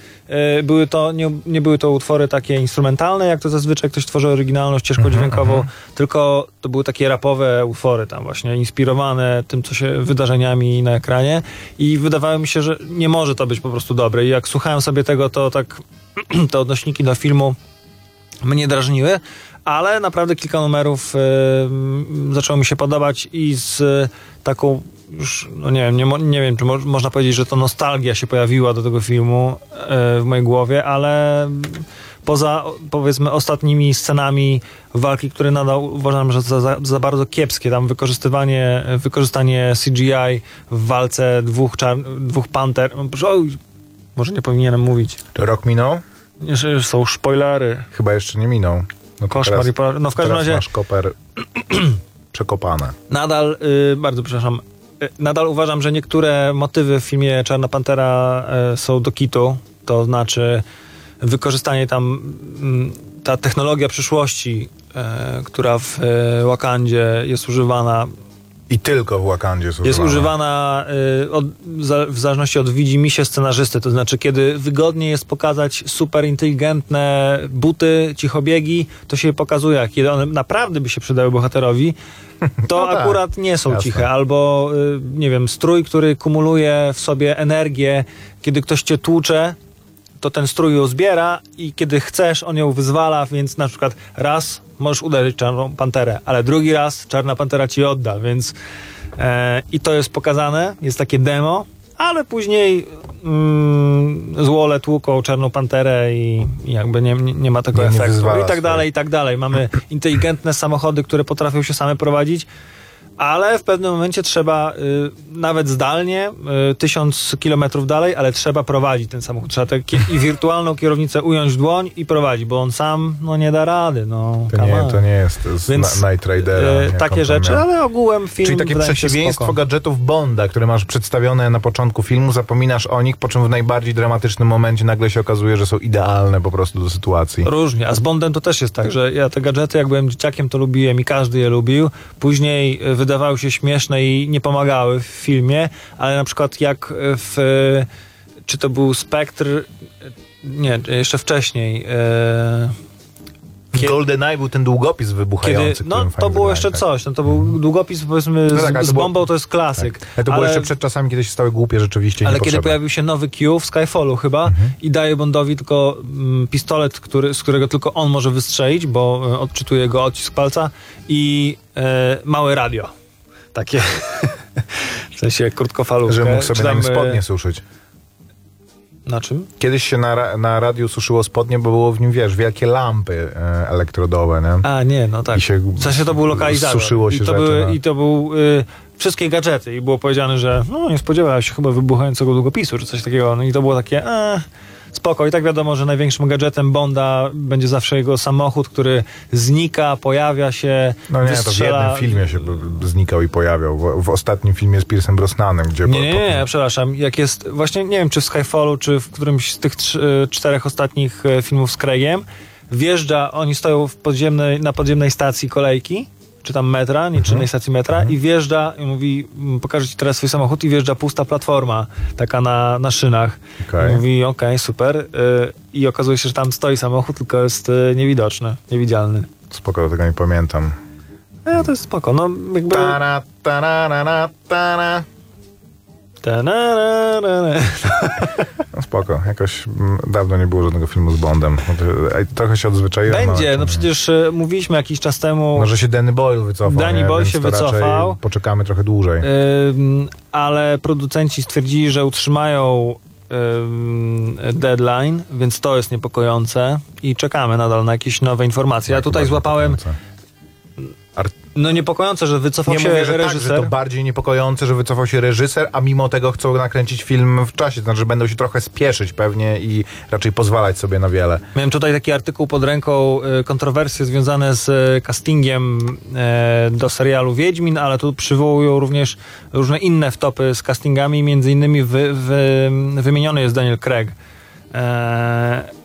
[0.59, 4.29] y, były to, nie, nie były to utwory takie instrumentalne, jak to zazwyczaj ktoś tworzy
[4.29, 9.75] oryginalną ścieżką Mhm, dźwiękową, tylko to były takie rapowe utwory tam właśnie, inspirowane tym, co
[9.75, 11.43] się wydarzeniami na ekranie.
[11.79, 14.25] I wydawało mi się, że nie może to być po prostu dobre.
[14.25, 15.83] I jak słuchałem sobie tego, to tak
[16.51, 17.55] te odnośniki do filmu
[18.45, 19.21] mnie drażniły,
[19.65, 24.09] ale naprawdę kilka numerów y, mm, zaczęło mi się podobać i z y,
[24.45, 28.15] taką już, no nie wiem, nie, nie wiem, czy mo- można powiedzieć, że to nostalgia
[28.15, 29.57] się pojawiła do tego filmu
[30.17, 31.51] y, w mojej głowie, ale
[32.25, 34.61] poza o- powiedzmy ostatnimi scenami
[34.95, 40.41] walki, które nadal uważam, że za, za, bardzo kiepskie, tam wykorzystywanie, wykorzystanie CGI
[40.71, 42.91] w walce dwóch, czar- dwóch panter,
[43.27, 43.57] oj,
[44.17, 45.17] może nie powinienem mówić.
[45.33, 46.01] To rok minął?
[46.43, 47.83] Jeszcze są spoilery.
[47.91, 48.83] Chyba jeszcze nie minął.
[49.21, 50.01] No Koszmar teraz, i.
[50.01, 51.13] No w każdym razie masz koper
[52.33, 52.93] przekopane.
[53.11, 53.57] nadal,
[53.93, 54.61] y, bardzo przepraszam,
[55.19, 59.57] nadal uważam, że niektóre motywy w filmie Czarna Pantera y, są do kitu.
[59.87, 60.63] To znaczy
[61.21, 62.93] wykorzystanie tam, mm,
[63.25, 64.69] ta technologia przyszłości,
[65.41, 65.99] y, która w
[66.45, 68.07] Wakandzie jest używana,
[68.71, 70.05] I tylko w Wakandzie jest jest używana.
[70.11, 70.85] używana
[71.25, 71.45] y, od,
[71.81, 73.81] za, w zależności od widzimisię scenarzysty.
[73.81, 79.81] To znaczy, kiedy wygodnie jest pokazać super inteligentne buty, cichobiegi, to się je pokazuje.
[79.81, 81.95] A Kiedy one naprawdę by się przydały bohaterowi,
[82.69, 83.83] to No tak, akurat nie są jasne.
[83.83, 84.09] ciche.
[84.11, 88.05] Albo, y, nie wiem, strój, który kumuluje w sobie energię,
[88.43, 89.55] kiedy ktoś cię tłucze,
[90.21, 94.61] to ten strój ją zbiera i kiedy chcesz, on ją wyzwala, więc na przykład raz
[94.79, 98.55] możesz uderzyć czarną panterę, ale drugi raz czarna pantera ci odda, więc
[99.19, 101.65] e, i to jest pokazane, jest takie demo,
[101.97, 102.87] ale później
[103.25, 107.95] mm, złole tłuką czarną panterę i, i jakby nie, nie, nie ma tego Nie- nie
[107.95, 108.13] efektu.
[108.13, 109.39] wyzwala I tak dalej, i tak dalej.
[109.39, 112.47] Mamy inteligentne samochody, które potrafią się same prowadzić,
[113.19, 116.31] ale w pewnym momencie trzeba y, nawet zdalnie,
[116.71, 119.51] y, tysiąc kilometrów dalej, ale trzeba prowadzić ten samochód.
[119.51, 123.37] Trzeba tę kie- i wirtualną kierownicę ująć w dłoń i prowadzić, bo on sam no,
[123.37, 124.07] nie da rady.
[124.07, 126.69] No, To nie, to nie jest Więc, Night Ridera.
[126.93, 127.61] on takie rzeczy, miał.
[127.61, 132.87] ale ogółem film Czyli takie przeciwieństwo gadżetów Bonda, które masz przedstawione na początku filmu, zapominasz
[132.87, 136.51] o nich, po czym w najbardziej dramatycznym momencie nagle się okazuje, że są idealne po
[136.51, 137.45] prostu do sytuacji.
[137.47, 140.49] Różnie, a z Bondem to też jest tak, że ja te gadżety, jak byłem dzieciakiem,
[140.49, 141.91] to lubiłem i każdy je lubił.
[142.21, 145.69] Później e, wydawały się śmieszne i nie pomagały w filmie,
[145.99, 147.39] ale na przykład jak w...
[147.39, 147.87] e,
[148.47, 149.51] Czy to był Spectre?
[149.51, 149.63] e,
[150.45, 151.85] Nie, jeszcze wcześniej.
[151.89, 152.69] E,
[153.73, 156.81] W Kie- GoldenEye był ten długopis wybuchający, kiedy, no, to było jeszcze tak.
[156.81, 157.05] coś.
[157.05, 159.99] No, to był długopis, powiedzmy, No tak, z, bombą to jest klasyk.
[159.99, 160.09] Tak.
[160.17, 163.03] Ale to było jeszcze przed czasami, kiedy się stały głupie rzeczywiście Ale kiedy pojawił się
[163.03, 164.71] nowy Q w Skyfallu chyba Mhm.
[164.83, 169.39] i daje Bondowi tylko mm, pistolet, który, z którego tylko on może wystrzelić, bo e,
[169.39, 170.71] odczytuje go odcisk palca
[171.09, 172.89] i e, małe radio.
[173.53, 173.81] Takie.
[175.17, 176.15] w sensie krótkofalówkę.
[176.15, 177.63] Że mógł sobie Czy na nim tam, e, spodnie suszyć.
[179.09, 179.47] Na czym?
[179.59, 183.69] Kiedyś się na, na radiu suszyło spodnie, bo było w nim, wiesz, wielkie lampy e,
[183.69, 184.71] elektrodowe, nie?
[184.71, 185.39] A, nie, no tak.
[185.39, 186.81] I się w sensie to był lokalizator.
[186.81, 187.73] suszyło się I to, rzeczy, były, no.
[187.73, 188.65] I to był y,
[188.97, 193.03] wszystkie gadżety i było powiedziane, że no nie spodziewałem się chyba wybuchającego długopisu czy coś
[193.03, 193.37] takiego.
[193.37, 194.41] No i to było takie e,
[194.93, 195.27] spoko.
[195.27, 200.95] I tak wiadomo, że największym gadżetem Bonda będzie zawsze jego samochód, który znika, pojawia się,
[201.11, 201.83] No nie, to w wystrzela...
[201.83, 203.79] jednym filmie się b- znikał i pojawiał.
[203.79, 205.85] W, w ostatnim filmie z Piersem Brosnanem, gdzie...
[205.85, 206.95] Nie, po- nie, nie, przepraszam.
[206.95, 210.27] Jak jest, właśnie nie wiem, czy w Skyfallu, czy w którymś z tych trz- e,
[210.29, 212.25] czterech ostatnich e, filmów z Craigiem,
[212.73, 216.07] wjeżdża, oni stoją w podziemnej, na podziemnej stacji kolejki,
[216.49, 219.97] czy tam metra, nie, czy innej stacji metra i wjeżdża i mówi, "Mm, pokażę ci
[219.97, 223.39] teraz swój samochód i wjeżdża pusta platforma, taka na, na szynach.
[223.91, 224.97] I mówi, okej, super.
[224.97, 225.07] y,
[225.73, 229.23] I okazuje się, że tam stoi samochód, tylko jest y, niewidoczny, niewidzialny.
[229.51, 230.71] Spoko, tego nie pamiętam.
[231.45, 232.75] E, to jest spoko, no jakby...
[232.75, 234.29] Tara, tara,
[236.31, 237.21] na, na, tara.
[237.21, 237.61] Ta-na-na-na-na.
[238.77, 241.57] No spoko, jakoś mm, dawno nie było żadnego filmu z Bondem.
[241.69, 241.75] No
[242.35, 243.27] Trochę się odzwyczaiłem.
[243.27, 246.81] Będzie, no przecież y, mówiliśmy jakiś czas temu, Może się Danny Boyle wycofał.
[246.81, 247.05] Danny?
[247.05, 248.17] Boyle się wycofał.
[248.17, 249.23] Poczekamy trochę dłużej.
[249.71, 252.95] ym, ale producenci stwierdzili, że utrzymają
[253.33, 258.95] ym, deadline, więc to jest niepokojące i czekamy nadal na jakieś nowe informacje.
[258.95, 260.09] Ja tutaj złapałem niepokojące.
[261.59, 263.49] No niepokojące, że wycofał Nie się mówię, że reżyser.
[263.49, 267.47] tak, że to bardziej niepokojące, że wycofał się reżyser, a mimo tego chcą nakręcić film
[267.47, 267.81] w czasie.
[267.81, 271.41] To znaczy, że będą się trochę spieszyć pewnie i raczej pozwalać sobie na wiele.
[271.57, 275.79] Miałem tutaj taki artykuł pod ręką, y, kontrowersje związane z y, castingiem
[276.15, 279.17] e, do serialu Wiedźmin, ale tu przywołują również
[279.53, 284.13] różne inne wtopy z castingami, między innymi wy, wy, wymieniony jest Daniel Craig.
[284.75, 285.79] E,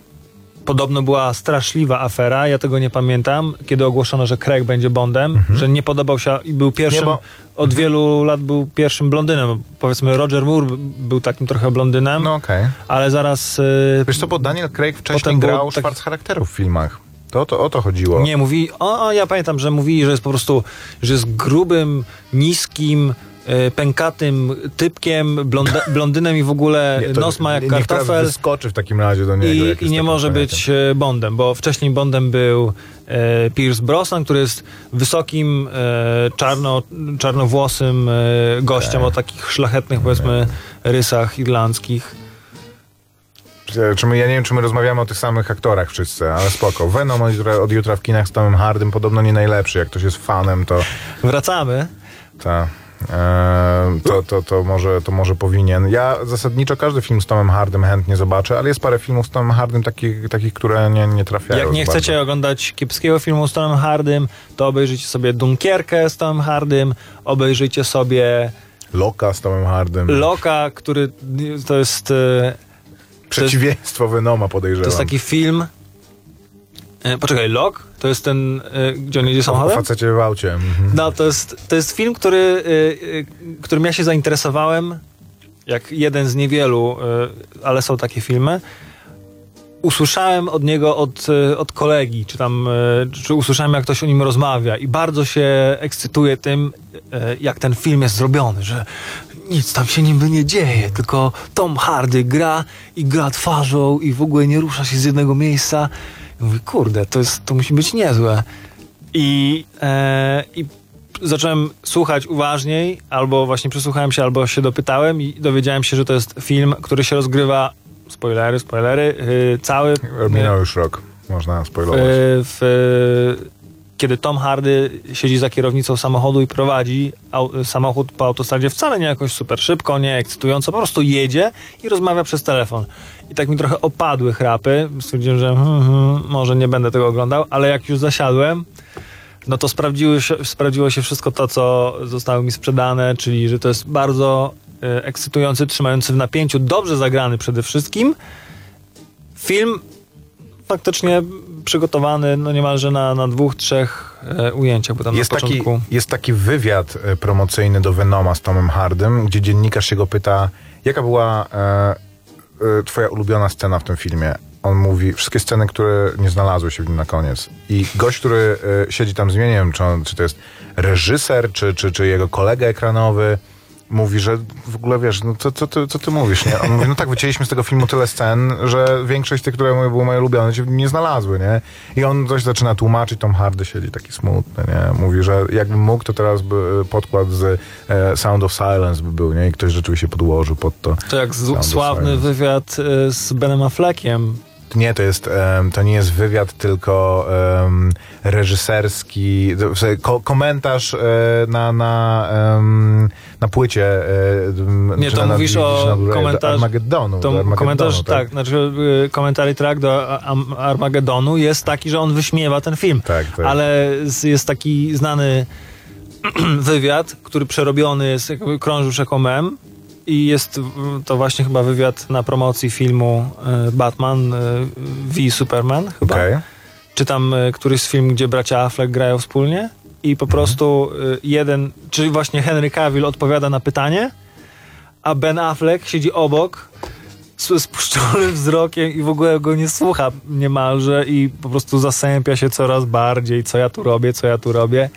[0.65, 5.69] Podobno była straszliwa afera, ja tego nie pamiętam, kiedy ogłoszono, że Craig będzie Bondem, że
[5.69, 7.19] nie podobał się i był pierwszym, Nie, bo-
[7.55, 9.63] od wielu lat był pierwszym blondynem.
[9.79, 12.65] Powiedzmy Roger Moore był takim trochę blondynem, No okej.
[12.87, 13.59] ale zaraz...
[13.59, 16.99] y, Wiesz co, bo Daniel Craig wcześniej grał tak- szwarc charakterów w filmach.
[17.31, 18.21] To, to o to chodziło.
[18.21, 20.63] Nie, mówi, o, o, ja pamiętam, że mówili, że jest po prostu,
[21.01, 23.13] że jest grubym, niskim,
[23.75, 28.99] pękatym typkiem, blonda, blondynem i w ogóle Nie, nos ma jak kartofel wyskoczy w takim
[29.01, 29.65] razie do niego.
[29.81, 32.73] i, i nie może być e, Bondem, bo wcześniej Bondem był
[33.07, 36.83] e, Pierce Brosnan, który jest wysokim, e, czarno,
[37.19, 38.13] czarnowłosym e,
[38.61, 40.47] gościem o takich szlachetnych, powiedzmy,
[40.83, 42.15] rysach irlandzkich.
[43.95, 46.89] Czy- my, ja nie wiem, czy my rozmawiamy o tych samych aktorach wszyscy, ale spoko.
[46.89, 49.79] Venom od jutra, od jutra w kinach z Tomem Hardym podobno nie najlepszy.
[49.79, 50.79] Jak ktoś jest fanem, to
[51.23, 51.87] Wracamy.
[52.43, 52.67] ta, e,
[54.03, 55.87] to, to, to, może, to może powinien.
[55.89, 59.51] Ja zasadniczo każdy film z Tomem Hardym chętnie zobaczę, ale jest parę filmów z Tomem
[59.51, 61.65] Hardym takich, takich które nie, nie trafiają.
[61.65, 62.21] Jak nie chcecie bardzo.
[62.21, 68.51] oglądać kiepskiego filmu z Tomem Hardym, to obejrzyjcie sobie Dunkierkę z Tomem Hardym, obejrzyjcie sobie
[68.93, 70.07] Loka z Tomem Hardym.
[70.19, 71.09] Loka, który
[71.67, 72.53] to jest, e,
[73.29, 74.83] Przeciwieństwo Venoma podejrzewam.
[74.83, 75.65] to jest taki film.
[77.03, 77.83] E, Poczekaj, Lok?
[77.99, 79.77] To jest ten, e, gdzie on jedzie o samochodem?
[79.77, 80.53] facecie w aucie.
[80.53, 80.91] Mhm.
[80.93, 82.63] No, to jest, to jest film, który,
[83.57, 84.99] e, którym ja się zainteresowałem,
[85.67, 86.97] jak jeden z niewielu,
[87.63, 88.61] ale są takie filmy.
[89.81, 92.67] Usłyszałem od niego, od, od kolegi, czy tam,
[93.11, 96.73] czy usłyszałem, jak ktoś o nim rozmawia i bardzo się ekscytuje tym,
[97.39, 98.85] jak ten film jest zrobiony, że
[99.49, 104.21] nic tam się niby nie dzieje, tylko Tom Hardy gra i gra twarzą i w
[104.21, 105.89] ogóle nie rusza się z jednego miejsca.
[106.43, 108.43] Mówię, kurde, to, jest, to musi być niezłe.
[109.13, 110.65] I, e, I
[111.21, 116.13] zacząłem słuchać uważniej, albo właśnie przesłuchałem się, albo się dopytałem i dowiedziałem się, że to
[116.13, 117.73] jest film, który się rozgrywa,
[118.09, 119.15] spoilery, spoilery,
[119.51, 119.93] yy, cały...
[120.29, 121.01] Minął już rok.
[121.29, 122.01] Można spoilować.
[122.03, 123.49] w, w,
[124.03, 127.11] kiedy Tom Hardy siedzi za kierownicą samochodu i prowadzi
[127.63, 131.51] samochód po autostradzie wcale nie jakoś super szybko, nie ekscytująco, po prostu jedzie
[131.83, 132.85] i rozmawia przez telefon.
[133.31, 134.89] I tak mi trochę opadły chrapy.
[135.01, 138.65] Stwierdziłem, że hmm, hmm, może nie będę tego oglądał, ale jak już zasiadłem,
[139.47, 139.67] no to
[140.43, 145.67] sprawdziło się wszystko to, co zostało mi sprzedane, czyli że to jest bardzo e, ekscytujący,
[145.67, 148.15] trzymający w napięciu, dobrze zagrany przede wszystkim.
[149.35, 149.79] Film
[150.67, 151.21] faktycznie
[151.65, 156.09] przygotowany no niemalże na, na dwóch, trzech e, ujęciach, bo tam Jest na taki, jest
[156.09, 160.49] taki wywiad e, promocyjny do Venoma z Tomem Hardym, gdzie dziennikarz się go pyta,
[160.85, 161.95] jaka była e,
[162.79, 164.35] e, twoja ulubiona scena w tym filmie?
[164.63, 167.49] On mówi, wszystkie sceny, które nie znalazły się w nim na koniec.
[167.69, 170.39] I gość, który e, siedzi tam z mnie, nie wiem, czy, on, czy to jest
[170.75, 173.37] reżyser, czy, czy, czy jego kolega ekranowy,
[173.93, 176.59] mówi, że w ogóle wiesz, no co, co, ty, co ty mówisz, nie?
[176.59, 180.05] On mówi, no tak, wycięliśmy z tego filmu tyle scen, że większość tych, które były
[180.05, 181.61] moje ulubione, się nie znalazły, nie?
[181.95, 185.01] I on coś zaczyna tłumaczyć, Tom Hardy siedzi taki smutny, nie?
[185.01, 189.33] Mówi, że jakbym mógł, to teraz by podkład z e, Sound of Silence by był,
[189.33, 189.47] nie?
[189.47, 190.97] I ktoś rzeczywiście podłożył pod to.
[191.09, 194.35] To jak z, sławny wywiad e, z Benem Affleckiem.
[194.75, 195.29] Nie, to jest,
[195.73, 197.25] to nie jest wywiad, tylko
[198.23, 199.55] reżyserski,
[200.23, 200.97] komentarz e,
[201.47, 202.29] na, na,
[203.41, 203.85] na płycie.
[203.85, 207.15] e, Nie, to na, mówisz o czy na Blu-rayu, do komentarz- Armagedonu.
[207.17, 208.71] do To Armagedonu, komentarz, tak, znaczy
[209.05, 210.19] y, komentarz track do
[210.57, 213.01] Armagedonu jest taki, że on wyśmiewa ten film.
[213.01, 213.45] Tak, tak.
[213.45, 213.89] Ale
[214.23, 215.45] jest taki znany
[216.59, 219.57] wywiad, który przerobiony jest, jakby krążył jako mem
[220.07, 220.59] i jest
[221.05, 223.29] to właśnie chyba wywiad na promocji filmu
[223.67, 224.37] y, Batman y,
[225.07, 226.15] v Superman chyba.
[226.15, 226.37] Okej.
[226.95, 229.69] Czy tam y, któryś z film, gdzie bracia Affleck grają wspólnie
[230.03, 234.11] i po prostu y, jeden, czy właśnie Henry Cavill odpowiada na pytanie,
[235.01, 236.69] a Ben Affleck siedzi obok
[237.37, 242.49] z spuszczonym wzrokiem i w ogóle go nie słucha niemalże i po prostu zasępia się
[242.49, 244.89] coraz bardziej, co ja tu robię, co ja tu robię.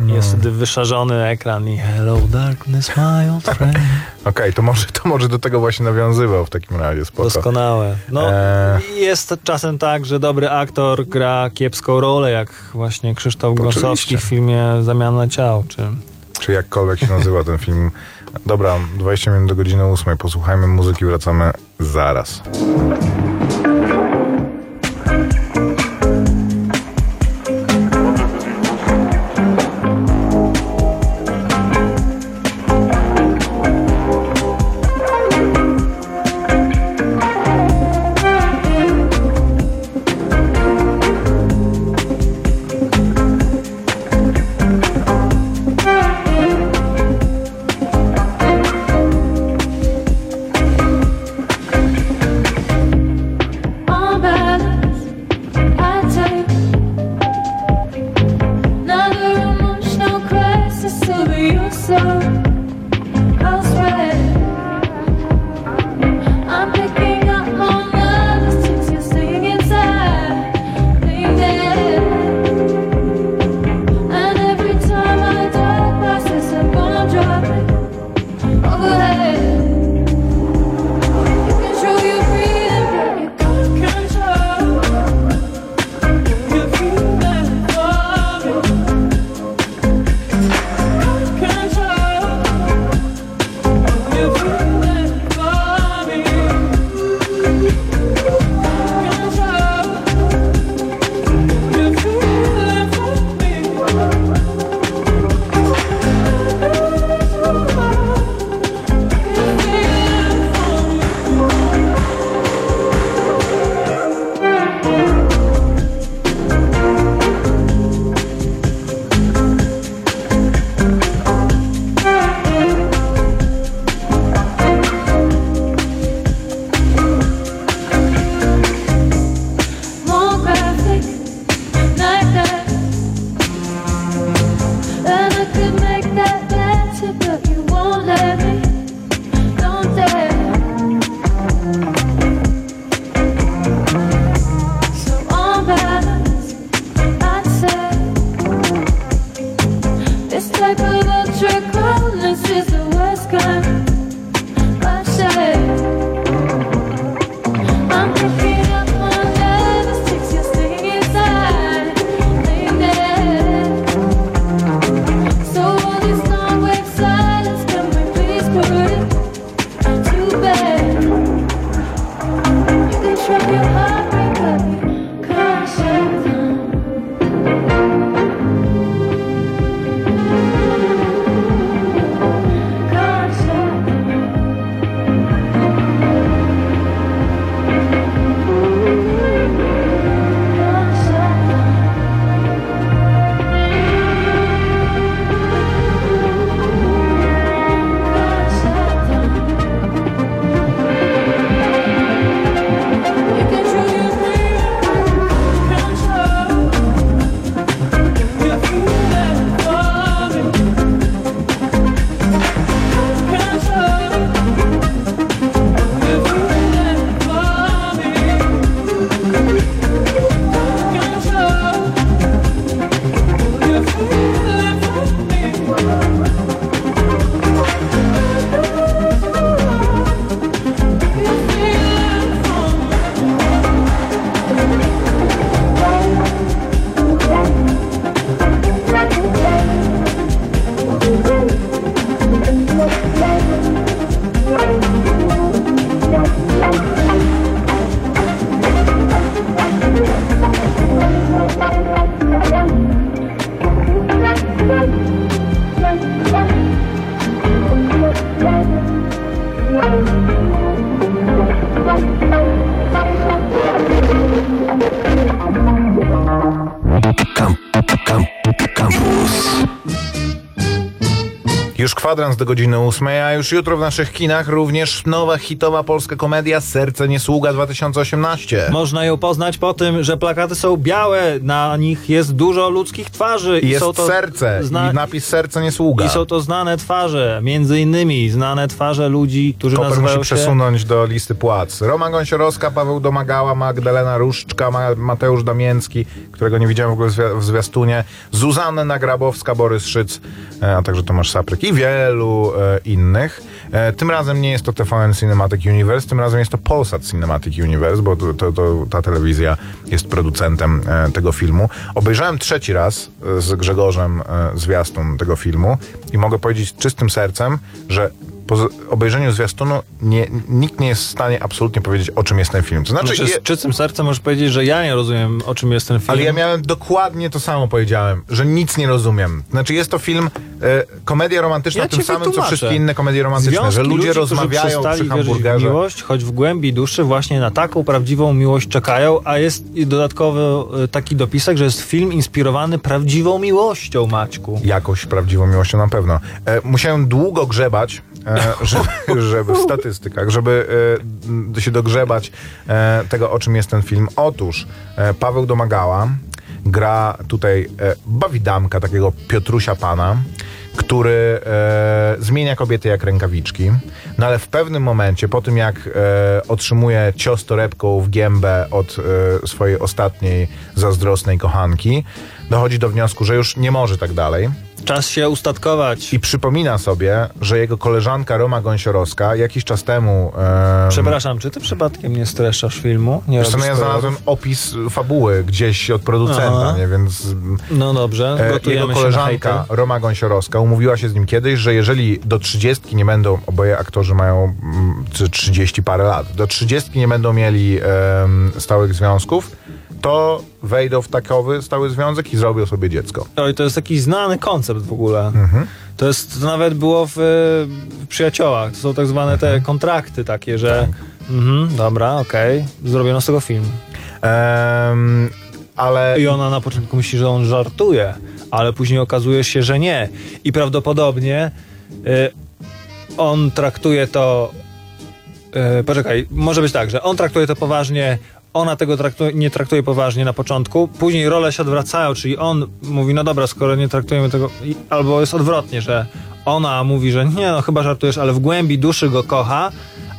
[0.00, 3.78] I Jest wtedy wyszarzony ekran i hello darkness my old friend.
[4.24, 7.22] Okej, to, może, to może do tego właśnie nawiązywał w takim razie, spoko.
[7.22, 7.96] Doskonałe.
[8.12, 8.22] No
[8.96, 13.54] i jest czasem tak, że dobry aktor gra kiepską rolę, jak właśnie Krzysztof.
[13.54, 15.82] Gąsowski w filmie Zamiana ciał, czy...
[16.40, 17.90] Czy jakkolwiek się nazywa ten film.
[18.46, 20.16] Dobra, 20 minut do godziny 8.
[20.16, 22.42] Posłuchajmy muzyki, wracamy zaraz.
[272.14, 276.60] Kwadrans do godziny ósmej, a już jutro w naszych kinach również nowa hitowa polska komedia
[276.60, 278.68] Serce nie sługa 2018.
[278.70, 283.60] Można ją poznać po tym, że plakaty są białe, na nich jest dużo ludzkich twarzy.
[283.60, 286.04] I jest są to serce zna- i napis Serce nie sługa.
[286.04, 290.34] I są to znane twarze, między innymi znane twarze ludzi, którzy Koper musi nazywają się...
[290.34, 291.82] przesunąć do listy płac.
[291.82, 296.06] Roman Gąsiorowska, Paweł Domagała, Magdalena Różczka, Ma Mateusz Damięcki,
[296.44, 300.20] którego nie widziałem w ogóle w zwia- w zwiastunie, Zuzanna Grabowska, Borys Szyc,
[300.62, 303.40] e, a także Tomasz Sapryk i wielu e, innych.
[303.72, 307.58] E, tym razem nie jest to TVN Cinematic Universe, tym razem jest to Polsat Cinematic
[307.58, 310.82] Universe, bo to, to, to, ta telewizja jest producentem
[311.14, 311.68] tego filmu.
[311.94, 314.22] Obejrzałem trzeci raz z Grzegorzem
[314.54, 315.76] zwiastun tego filmu
[316.12, 318.10] i mogę powiedzieć czystym sercem, że
[318.46, 322.62] po obejrzeniu zwiastunu nie, nikt nie jest w stanie absolutnie powiedzieć, o czym jest ten
[322.62, 322.84] film.
[322.84, 325.72] To znaczy, Znaczy, je, z czystym sercem możesz powiedzieć, że ja nie rozumiem, o czym
[325.72, 326.10] jest ten film.
[326.10, 329.42] ale ja miałem dokładnie to samo powiedziałem, że nic nie rozumiem.
[329.50, 330.30] Znaczy jest to film,
[330.62, 332.56] e, komedia romantyczna Ja tym samym, co wytłumaczę.
[332.56, 335.66] wszystkie inne komedie romantyczne, Związki że ludzie ludzi, rozmawiają przy wierzyć w hamburgerze.
[335.66, 340.40] miłość, choć w głębi duszy właśnie na taką prawdziwą miłość czekają, a jest i dodatkowy
[340.84, 344.60] e, taki dopisek, że jest film inspirowany prawdziwą miłością, Maćku.
[344.64, 346.20] Jakąś prawdziwą miłością na pewno.
[346.46, 348.02] E, musiałem długo grzebać,
[348.62, 350.66] żeby, żeby w statystykach, żeby
[351.56, 352.32] e, się dogrzebać
[352.68, 354.08] e, tego, o czym jest ten film.
[354.16, 354.66] Otóż
[354.96, 356.08] e, Paweł Domagała
[356.66, 360.16] gra tutaj e, bawidamka, takiego Piotrusia Pana,
[360.76, 363.70] który e, zmienia kobiety jak rękawiczki,
[364.18, 365.90] no ale w pewnym momencie, po tym jak e,
[366.48, 368.96] otrzymuje cios torebką w gębę od
[369.44, 372.04] e, swojej ostatniej zazdrosnej kochanki,
[372.50, 374.48] dochodzi do wniosku, że już nie może tak dalej.
[374.84, 376.12] Czas się ustatkować.
[376.12, 380.32] I przypomina sobie, że jego koleżanka Roma Gąsiorowska jakiś czas temu.
[380.38, 383.22] E, Przepraszam, czy ty przypadkiem nie streszczasz filmu?
[383.28, 386.74] Nie Wiesz no ja znalazłem opis fabuły gdzieś od producenta, Aha.
[386.78, 386.88] nie?
[386.88, 387.22] więc
[387.70, 389.64] No dobrze, e, gotujemy jego koleżanka.
[389.68, 394.14] Roma Gąsiorowska umówiła się z nim kiedyś, że jeżeli do 30 nie będą, oboje aktorzy
[394.14, 399.50] mają mm, czy 30 parę lat, do 30 nie będą mieli em, stałych związków,
[400.04, 403.26] to wejdą w takowy stały związek i zrobią sobie dziecko.
[403.36, 405.26] Oj, to jest taki znany koncept w ogóle.
[405.26, 405.66] Mhm.
[405.96, 408.72] To jest to nawet było w, w Przyjaciołach.
[408.72, 409.60] To są tak zwane Mhm.
[409.60, 411.30] te kontrakty takie, że Tak.
[411.30, 413.64] mhm, dobra, okej, zrobiono z tego film.
[414.22, 415.30] Em,
[415.76, 418.14] ale I ona na początku myśli, że on żartuje,
[418.50, 420.08] ale później okazuje się, że nie.
[420.44, 421.50] I prawdopodobnie
[421.90, 422.30] y,
[423.16, 424.50] on traktuje to.
[425.80, 428.18] Y, poczekaj, może być tak, że on traktuje to poważnie,
[428.54, 428.96] ona tego
[429.34, 433.74] nie traktuje poważnie na początku, później role się odwracają, czyli on mówi, no dobra, skoro
[433.74, 434.50] nie traktujemy tego.
[434.90, 436.06] Albo jest odwrotnie, że
[436.44, 439.72] ona mówi, że nie, no chyba żartujesz, ale w głębi duszy go kocha,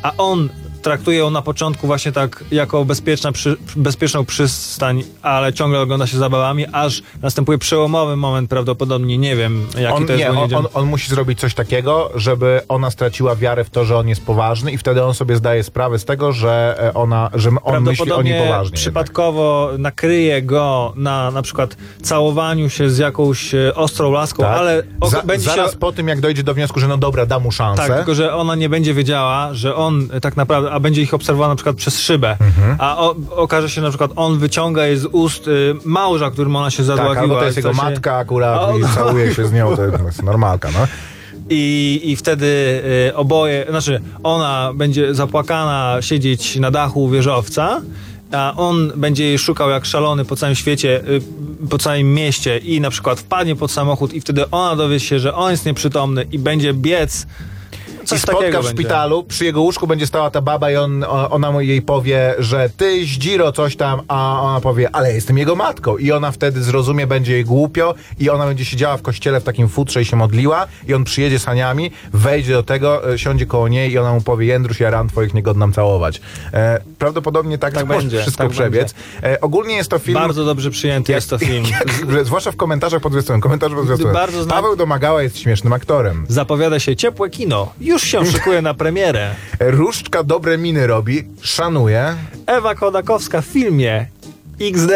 [0.04, 0.50] a on
[0.86, 6.18] traktuje ją na początku właśnie tak jako bezpieczna przy, bezpieczną przystań, ale ciągle ogląda się
[6.18, 10.24] zabawami, aż następuje przełomowy moment prawdopodobnie, nie wiem jaki on, to jest.
[10.24, 13.98] nie, on, on, on musi zrobić coś takiego, żeby ona straciła wiarę w to, że
[13.98, 17.50] on jest poważny i wtedy on sobie zdaje sprawę z tego, że e, ona, że
[17.64, 18.78] on myśli o niej poważnie.
[18.78, 24.60] przypadkowo nakryje go na na przykład całowaniu się z jakąś e, ostrą laską, jednak.
[24.60, 25.78] ale o, Za, będzie zaraz się...
[25.78, 27.88] po tym, jak dojdzie do wniosku, że no dobra, da mu szansę.
[27.88, 31.50] Tak, tylko że ona nie będzie wiedziała, że on tak naprawdę, a będzie ich obserwował
[31.50, 32.76] na przykład przez szybę, Mhm.
[32.80, 36.70] a o, okaże się na przykład, on wyciąga jej z ust y, małża, którym ona
[36.72, 37.22] się tak, zadławiła.
[37.22, 40.24] albo to jest jego się- matka akurat on- i całuje się z nią, to jest
[40.24, 40.88] normalka, no.
[41.50, 42.46] I, I wtedy
[43.10, 47.82] y, oboje, znaczy ona będzie zapłakana siedzieć na dachu wieżowca,
[48.32, 51.22] a on będzie jej szukał jak szalony po całym świecie, y,
[51.70, 55.34] po całym mieście i na przykład wpadnie pod samochód i wtedy ona dowie się, że
[55.36, 57.28] on jest nieprzytomny i będzie biec.
[58.06, 58.70] Coś I spotka w będzie.
[58.70, 62.70] szpitalu, przy jego łóżku będzie stała ta baba i on, ona mu jej powie, że
[62.78, 65.98] ty zdziro coś tam, a ona powie, ale jestem jego matką.
[65.98, 69.70] I ona wtedy zrozumie, będzie jej głupio i ona będzie siedziała w kościele w takim
[69.70, 73.92] futrze i się modliła i on przyjedzie saniami, wejdzie do tego, e, siądzie koło niej
[73.92, 76.22] i ona mu powie, Jędruś, ja ran twoich nie godnam całować.
[76.54, 78.94] E, prawdopodobnie tak, Tak będzie, wszystko tak przebiec.
[79.24, 80.20] E, ogólnie jest to film...
[80.20, 81.66] Bardzo dobrze przyjęty jest to film.
[81.66, 83.42] Jak, zwłaszcza w komentarzach pod zwiastunem.
[83.42, 84.16] Komentarze pod zwiastunem.
[84.50, 86.26] Paweł Domagała jest świetnym aktorem.
[86.30, 87.74] Zapowiada się ciepłe kino.
[87.96, 89.36] Już się szykuje na premierę.
[89.60, 92.16] Różdżka dobre miny robi, szanuje.
[92.46, 94.06] Ewa Kodakowska w filmie
[94.62, 94.92] XD.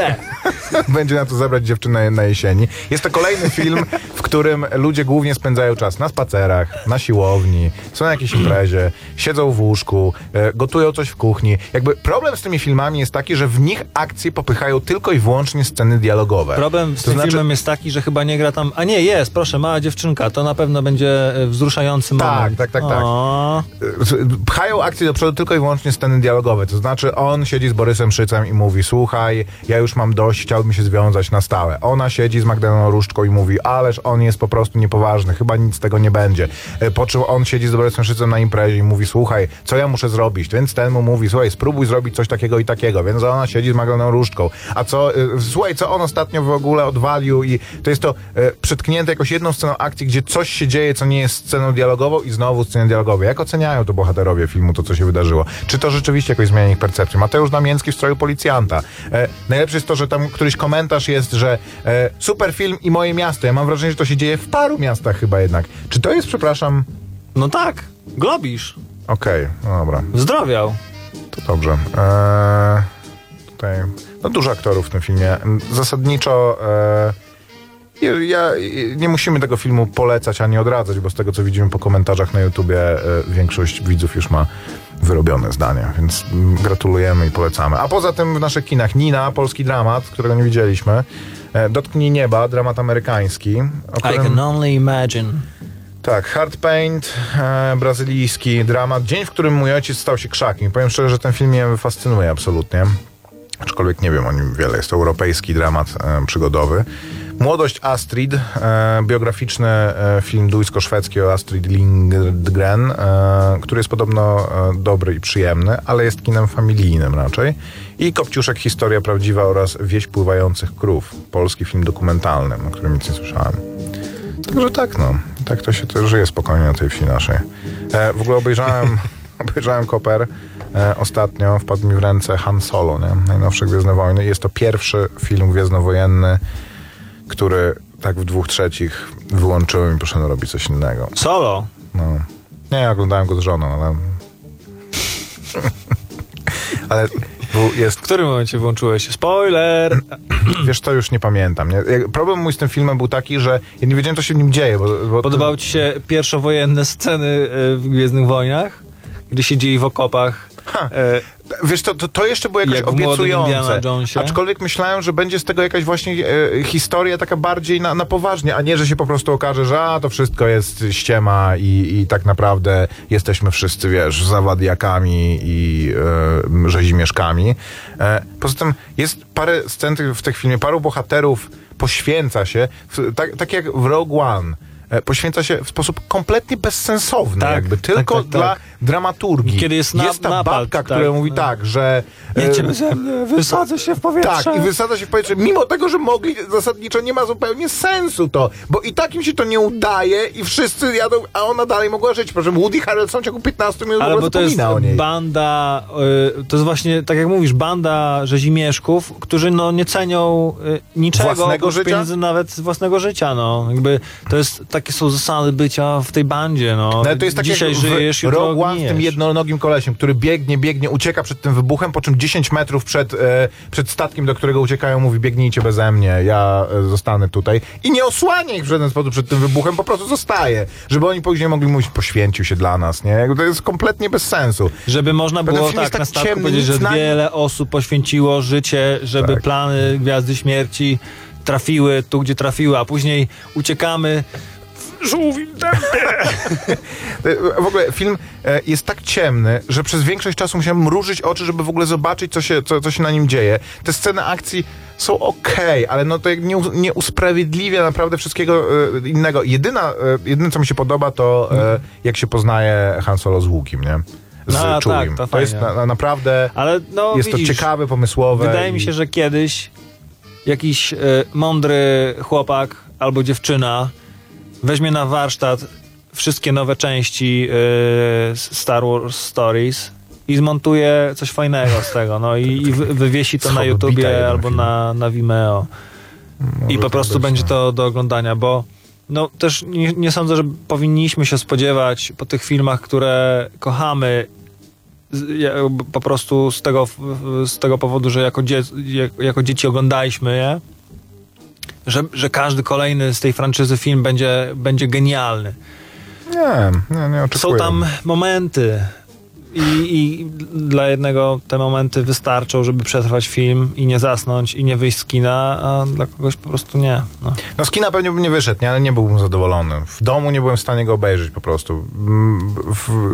[0.88, 2.68] Będzie na to zabrać dziewczynę na jesieni.
[2.89, 3.86] Jest to kolejny film,
[4.16, 9.51] w którym ludzie głównie spędzają czas na spacerach, na siłowni, są na jakiejś imprezie, siedzą
[9.51, 11.57] w łóżku, e, gotują coś w kuchni.
[11.74, 15.64] Jakby problem z tymi filmami jest taki, że w nich akcje popychają tylko i wyłącznie
[15.66, 16.55] sceny dialogowe.
[16.55, 18.72] Problem z To tym znaczy- filmem jest taki, że chyba nie gra tam.
[18.76, 20.30] A nie, jest, proszę, mała dziewczynka.
[20.30, 22.57] To na pewno będzie e, wzruszający Tak, moment.
[22.57, 23.03] tak, tak, tak.
[23.03, 26.66] O, E, Pchają akcje do przodu tylko i wyłącznie sceny dialogowe.
[26.68, 30.74] To znaczy on siedzi z Borysem Szycem i mówi, słuchaj, ja już mam dość, chciałbym
[30.74, 31.80] się związać na stałe.
[31.82, 35.76] Ona siedzi z Magdaleną Różdżką i mówi, ależ on jest po prostu niepoważny, chyba nic
[35.76, 36.47] z tego nie będzie.
[36.80, 39.88] E, Po czym on siedzi z Borysem Szycem na imprezie i mówi, słuchaj, co ja
[39.88, 40.50] muszę zrobić?
[40.54, 43.04] Więc ten mu mówi, słuchaj, spróbuj zrobić coś takiego i takiego.
[43.04, 44.50] Więc ona siedzi z Magdaleną Różdżką.
[44.76, 48.52] A co, e, słuchaj, co on ostatnio w ogóle odwalił i to jest to e,
[48.62, 52.32] przytknięte jakoś jedną sceną akcji, gdzie coś się dzieje, co nie jest sceną dialogową i
[52.32, 53.24] znowu sceną dialogową.
[53.24, 55.45] Jak oceniają to bohaterowie filmu, to co się wydarzyło?
[55.68, 57.20] Czy to rzeczywiście jakoś zmienia ich percepcję?
[57.20, 58.82] Mateusz Damięcki w stroju policjanta.
[59.49, 63.47] Najlepsze jest to, że tam któryś komentarz jest, że e, super film i moje miasto.
[63.47, 65.65] Ja mam wrażenie, że to się dzieje w paru miastach chyba jednak.
[65.89, 66.83] Czy to jest, przepraszam...
[67.35, 67.83] no tak,
[68.17, 68.75] Globisz.
[69.07, 70.75] Okej, no dobra, Zdrowiał.
[71.31, 71.77] to dobrze.
[71.97, 72.83] E,
[73.45, 73.77] tutaj,
[74.23, 75.37] no dużo aktorów w tym filmie.
[75.73, 76.57] Zasadniczo...
[76.63, 77.13] E,
[78.01, 78.51] ja, ja,
[78.95, 82.39] nie musimy tego filmu polecać ani odradzać, bo z tego co widzimy po komentarzach na
[82.39, 84.45] YouTubie e, większość widzów już ma
[85.02, 86.26] wyrobione zdanie, więc
[86.64, 87.78] gratulujemy i polecamy.
[87.80, 91.04] A poza tym w naszych kinach Nina, polski dramat, którego nie widzieliśmy.
[91.54, 93.62] E, Dotknij nieba, dramat amerykański.
[93.62, 95.34] O I którym, can only imagine.
[96.02, 99.04] tak, Hard Paint, e, brazylijski dramat.
[99.04, 100.72] Dzień, w którym mój ojciec stał się krzakiem.
[100.72, 102.86] Powiem szczerze, że ten film mnie fascynuje absolutnie.
[103.60, 104.78] Aczkolwiek nie wiem o nim wiele.
[104.78, 106.84] Jest to europejski dramat e, przygodowy.
[107.39, 108.39] Młodość Astrid, e,
[109.03, 116.03] biograficzny e, film duńsko-szwedzki o Astrid Lindgren, e, który jest podobno dobry i przyjemny, ale
[116.03, 117.53] jest kinem familijnym raczej.
[117.99, 123.15] I Kopciuszek, historia prawdziwa oraz Wieś pływających krów, polski film dokumentalny, o którym nic nie
[123.15, 123.53] słyszałem.
[124.45, 125.13] Także tak, no.
[125.45, 127.37] Tak to się to żyje spokojnie na tej wsi naszej.
[128.15, 128.97] W ogóle obejrzałem,
[129.49, 130.27] obejrzałem Koper
[130.97, 133.15] ostatnio, wpadł mi w ręce Han Solo, nie?
[133.27, 134.25] najnowsze Gwiezdne Wojny.
[134.25, 136.39] Jest to pierwszy film gwiezdnowojenny,
[137.30, 141.09] który tak w dwóch trzecich wyłączyłem i poszedłem robić coś innego.
[141.15, 141.67] Solo.
[141.93, 142.03] No.
[142.71, 143.95] Nie, oglądałem go z żoną, ale...
[146.89, 147.07] ale
[147.75, 149.09] jest W którym momencie włączyłeś?
[149.09, 150.01] Spoiler!
[150.67, 151.69] Wiesz, to już nie pamiętam.
[151.71, 151.84] Nie?
[152.13, 154.51] Problem mój z tym filmem był taki, że ja nie wiedziałem, co się w nim
[154.51, 154.80] dzieje.
[154.80, 158.84] Bo, bo Podobały ci się pierwszowojenne sceny e, w Gwiezdnych Wojnach?
[159.32, 160.49] Gdy siedzieli w okopach.
[160.76, 161.22] E,
[161.63, 163.82] Wiesz, to, to, to jeszcze było jakoś Jak obiecujące.
[164.15, 168.55] Aczkolwiek myślałem, że będzie z tego jakaś właśnie e, historia taka bardziej na, na poważnie,
[168.55, 172.07] a nie, że się po prostu okaże, że a, to wszystko jest ściema i, i
[172.07, 175.91] tak naprawdę jesteśmy wszyscy, wiesz, zawadiakami i
[176.65, 177.55] e, rzezimieszkami.
[177.99, 182.67] E, poza tym jest parę scen w tym filmie, paru bohaterów poświęca się,
[183.15, 184.55] tak, tak jak w Rogue One,
[185.05, 188.31] poświęca się w sposób kompletnie bezsensowny, Tak, jakby tak, tylko tak, tak.
[188.31, 189.59] dla dramaturgii.
[189.59, 192.03] Kiedy jest na- ta napad, babka, która tak, mówi tak, że...
[192.35, 194.43] e, Jedziemy ze mnie, wysadzę się w powietrze.
[194.43, 198.27] tak, i wysadza się w powietrze, mimo tego, że mogli, zasadniczo nie ma zupełnie sensu
[198.29, 201.89] to, bo i tak im się to nie udaje i wszyscy jadą, a ona dalej
[201.89, 202.33] mogła żyć.
[202.33, 204.95] Proszę, Woody Harrelson w ciągu 15 minut Ale bo to jest o niej.
[204.95, 205.83] banda,
[206.39, 211.35] y, to jest właśnie, tak jak mówisz, banda rzezimieszków, którzy no nie cenią y, niczego
[211.35, 212.03] Własnego życia?
[212.17, 213.67] nawet własnego życia, no.
[213.71, 216.89] Jakby to jest, takie są zasady bycia w tej bandzie, no.
[217.05, 220.15] No, to jest tak Dzisiaj jak żyjesz, w Rogue One z tym jednonogim kolesiem, który
[220.15, 224.36] biegnie, biegnie, ucieka przed tym wybuchem, po czym 10 metrów przed, e, przed statkiem, do
[224.36, 227.61] którego uciekają, mówi biegnijcie beze mnie, ja e, zostanę tutaj.
[227.84, 230.65] I nie osłania ich w żaden sposób przed tym wybuchem, po prostu zostaje.
[230.89, 233.11] Żeby oni później mogli mówić, poświęcił się dla nas, nie?
[233.11, 234.71] Jakby To jest kompletnie bez sensu.
[234.88, 238.99] Żeby można było tak, tak na statku ciemny, powiedzieć, że na wiele osób poświęciło życie,
[239.03, 239.43] żeby Tak.
[239.43, 240.99] plany Gwiazdy Śmierci
[241.45, 244.23] trafiły tu, gdzie trafiły, a później uciekamy
[245.02, 246.08] żółwim tempie.
[247.26, 251.45] E, W ogóle film e, jest tak ciemny, że przez większość czasu musiałem mrużyć oczy,
[251.45, 253.60] żeby w ogóle zobaczyć, co się, co, co się na nim dzieje.
[253.84, 254.64] Te sceny akcji
[254.97, 258.64] są okej, ale no to jak nie, nie usprawiedliwia naprawdę wszystkiego
[259.04, 259.43] e, innego.
[259.43, 259.93] Jedyna, e,
[260.26, 264.00] jedyne, co mi się podoba, to e, jak się poznaje Han Solo z Łukim, nie?
[264.47, 266.50] Z No, tak, to to jest na, na, naprawdę...
[266.56, 268.47] Ale no jest widzisz, to ciekawe, pomysłowe.
[268.47, 269.72] Wydaje mi i- się, że kiedyś
[270.45, 270.97] jakiś e,
[271.34, 273.89] mądry chłopak albo dziewczyna
[274.64, 275.66] weźmie na warsztat
[276.14, 277.47] wszystkie nowe części
[278.32, 279.91] e, Star Wars Stories
[280.28, 284.49] i zmontuje coś fajnego z tego, no i, i wy- wywiesi to na YouTubie albo
[284.49, 285.66] na, na Vimeo.
[286.70, 287.47] I po tak prostu być, będzie no.
[287.49, 288.64] to do oglądania, bo
[289.10, 294.28] no też nie, nie sądzę, że powinniśmy się spodziewać po tych filmach, które kochamy
[295.91, 296.88] po prostu z tego,
[297.45, 300.60] z tego powodu, że jako, dzie, jak- jako dzieci oglądaliśmy je,
[301.89, 305.53] że, że każdy kolejny z tej franczyzy film będzie, będzie genialny.
[306.31, 307.53] Nie, nie, nie oczekuję.
[307.53, 308.79] Są tam momenty
[309.54, 309.62] i,
[309.97, 314.97] i dla jednego te momenty wystarczą, żeby przetrwać film i nie zasnąć i nie wyjść
[314.97, 317.02] z kina, a dla kogoś po prostu nie.
[317.22, 317.34] No.
[317.58, 318.70] No z kina pewnie bym nie wyszedł, nie?
[318.70, 319.76] ale nie byłbym zadowolony.
[319.86, 321.86] W domu nie byłem w stanie go obejrzeć po prostu.
[321.97, 322.56] Mm,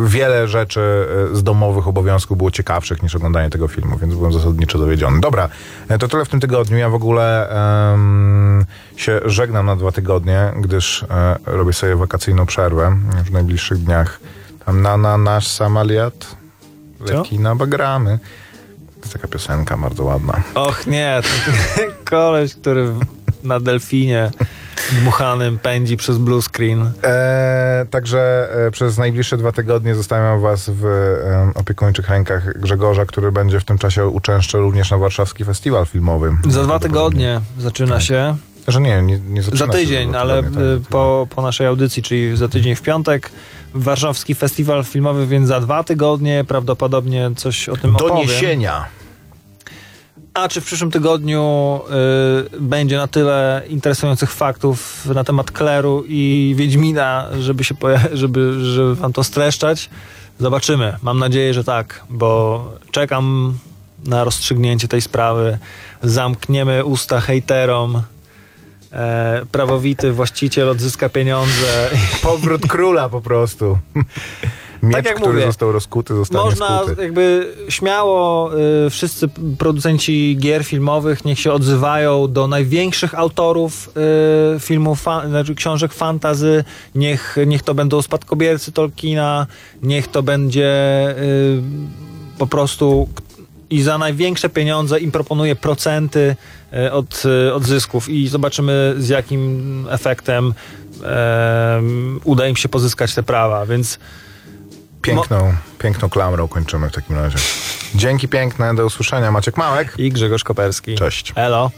[0.06, 4.80] Wiele rzeczy e, z domowych obowiązków było ciekawszych niż oglądanie tego filmu, więc byłem zasadniczo
[4.80, 5.20] dowiedziony.
[5.20, 5.50] Dobra,
[5.88, 6.78] e, to tyle w tym tygodniu.
[6.78, 7.50] Ja w ogóle
[7.94, 8.66] em,
[8.96, 14.20] się żegnam na dwa tygodnie, gdyż e, robię sobie wakacyjną przerwę w najbliższych dniach.
[14.66, 16.36] Tam na, na nasz samaliat
[17.00, 18.20] leci na bagramy.
[18.96, 20.44] To jest taka piosenka bardzo ładna.
[20.56, 21.22] Och nie,
[22.12, 22.94] koleś, który
[23.44, 24.32] na delfinie
[24.92, 26.92] dmuchanym pędzi przez blue screen.
[27.04, 33.32] E, także e, przez najbliższe dwa tygodnie zostawiam was w e, opiekuńczych rękach Grzegorza, który
[33.32, 36.38] będzie w tym czasie uczęszczał również na warszawski festiwal filmowy.
[36.50, 38.36] Za dwa tygodnie zaczyna się.
[38.68, 40.90] Że nie, nie, nie zaczyna Za tydzień, ale tygodnie, tak.
[40.90, 43.32] po, po naszej audycji, czyli za tydzień w piątek.
[43.76, 48.16] Warszawski Festiwal Filmowy, więc za dwa tygodnie prawdopodobnie coś o tym opowiem.
[48.16, 48.86] Doniesienia.
[50.34, 51.80] A czy w przyszłym tygodniu
[52.56, 57.76] y, będzie na tyle interesujących faktów na temat Kleru i Wiedźmina, żeby się
[58.14, 59.90] żeby, żeby wam to streszczać?
[60.40, 60.96] Zobaczymy.
[61.02, 63.54] Mam nadzieję, że tak, bo czekam
[64.06, 65.58] na rozstrzygnięcie tej sprawy.
[66.04, 68.02] Zamkniemy usta hejterom.
[68.96, 71.90] E, prawowity właściciel odzyska pieniądze.
[72.24, 73.78] Powrót króla po prostu.
[74.84, 77.04] Miecz, Tak jak który mówię, został rozkuty, zostanie Można skuty.
[77.04, 78.52] jakby śmiało
[78.86, 79.28] y, wszyscy
[79.58, 83.90] producenci gier filmowych niech się odzywają do największych autorów
[84.56, 86.64] y, filmów, fa- znaczy książek fantazy,
[86.96, 89.48] niech, niech to będą spadkobiercy Tolkiena,
[89.84, 90.70] niech to będzie
[91.20, 91.62] y,
[92.38, 93.10] po prostu
[93.70, 96.36] i za największe pieniądze im proponuje procenty
[96.74, 100.54] e, od, e, od zysków i zobaczymy z jakim efektem
[101.04, 101.82] e,
[102.24, 104.00] uda im się pozyskać te prawa, więc
[105.02, 107.38] Piękną, piękną klamrą kończymy w takim razie.
[107.96, 109.32] Dzięki piękne, do usłyszenia.
[109.32, 109.94] Maciek Małek.
[109.98, 110.96] i Grzegorz Koperski.
[110.96, 111.34] Cześć.
[111.36, 111.72] Elo.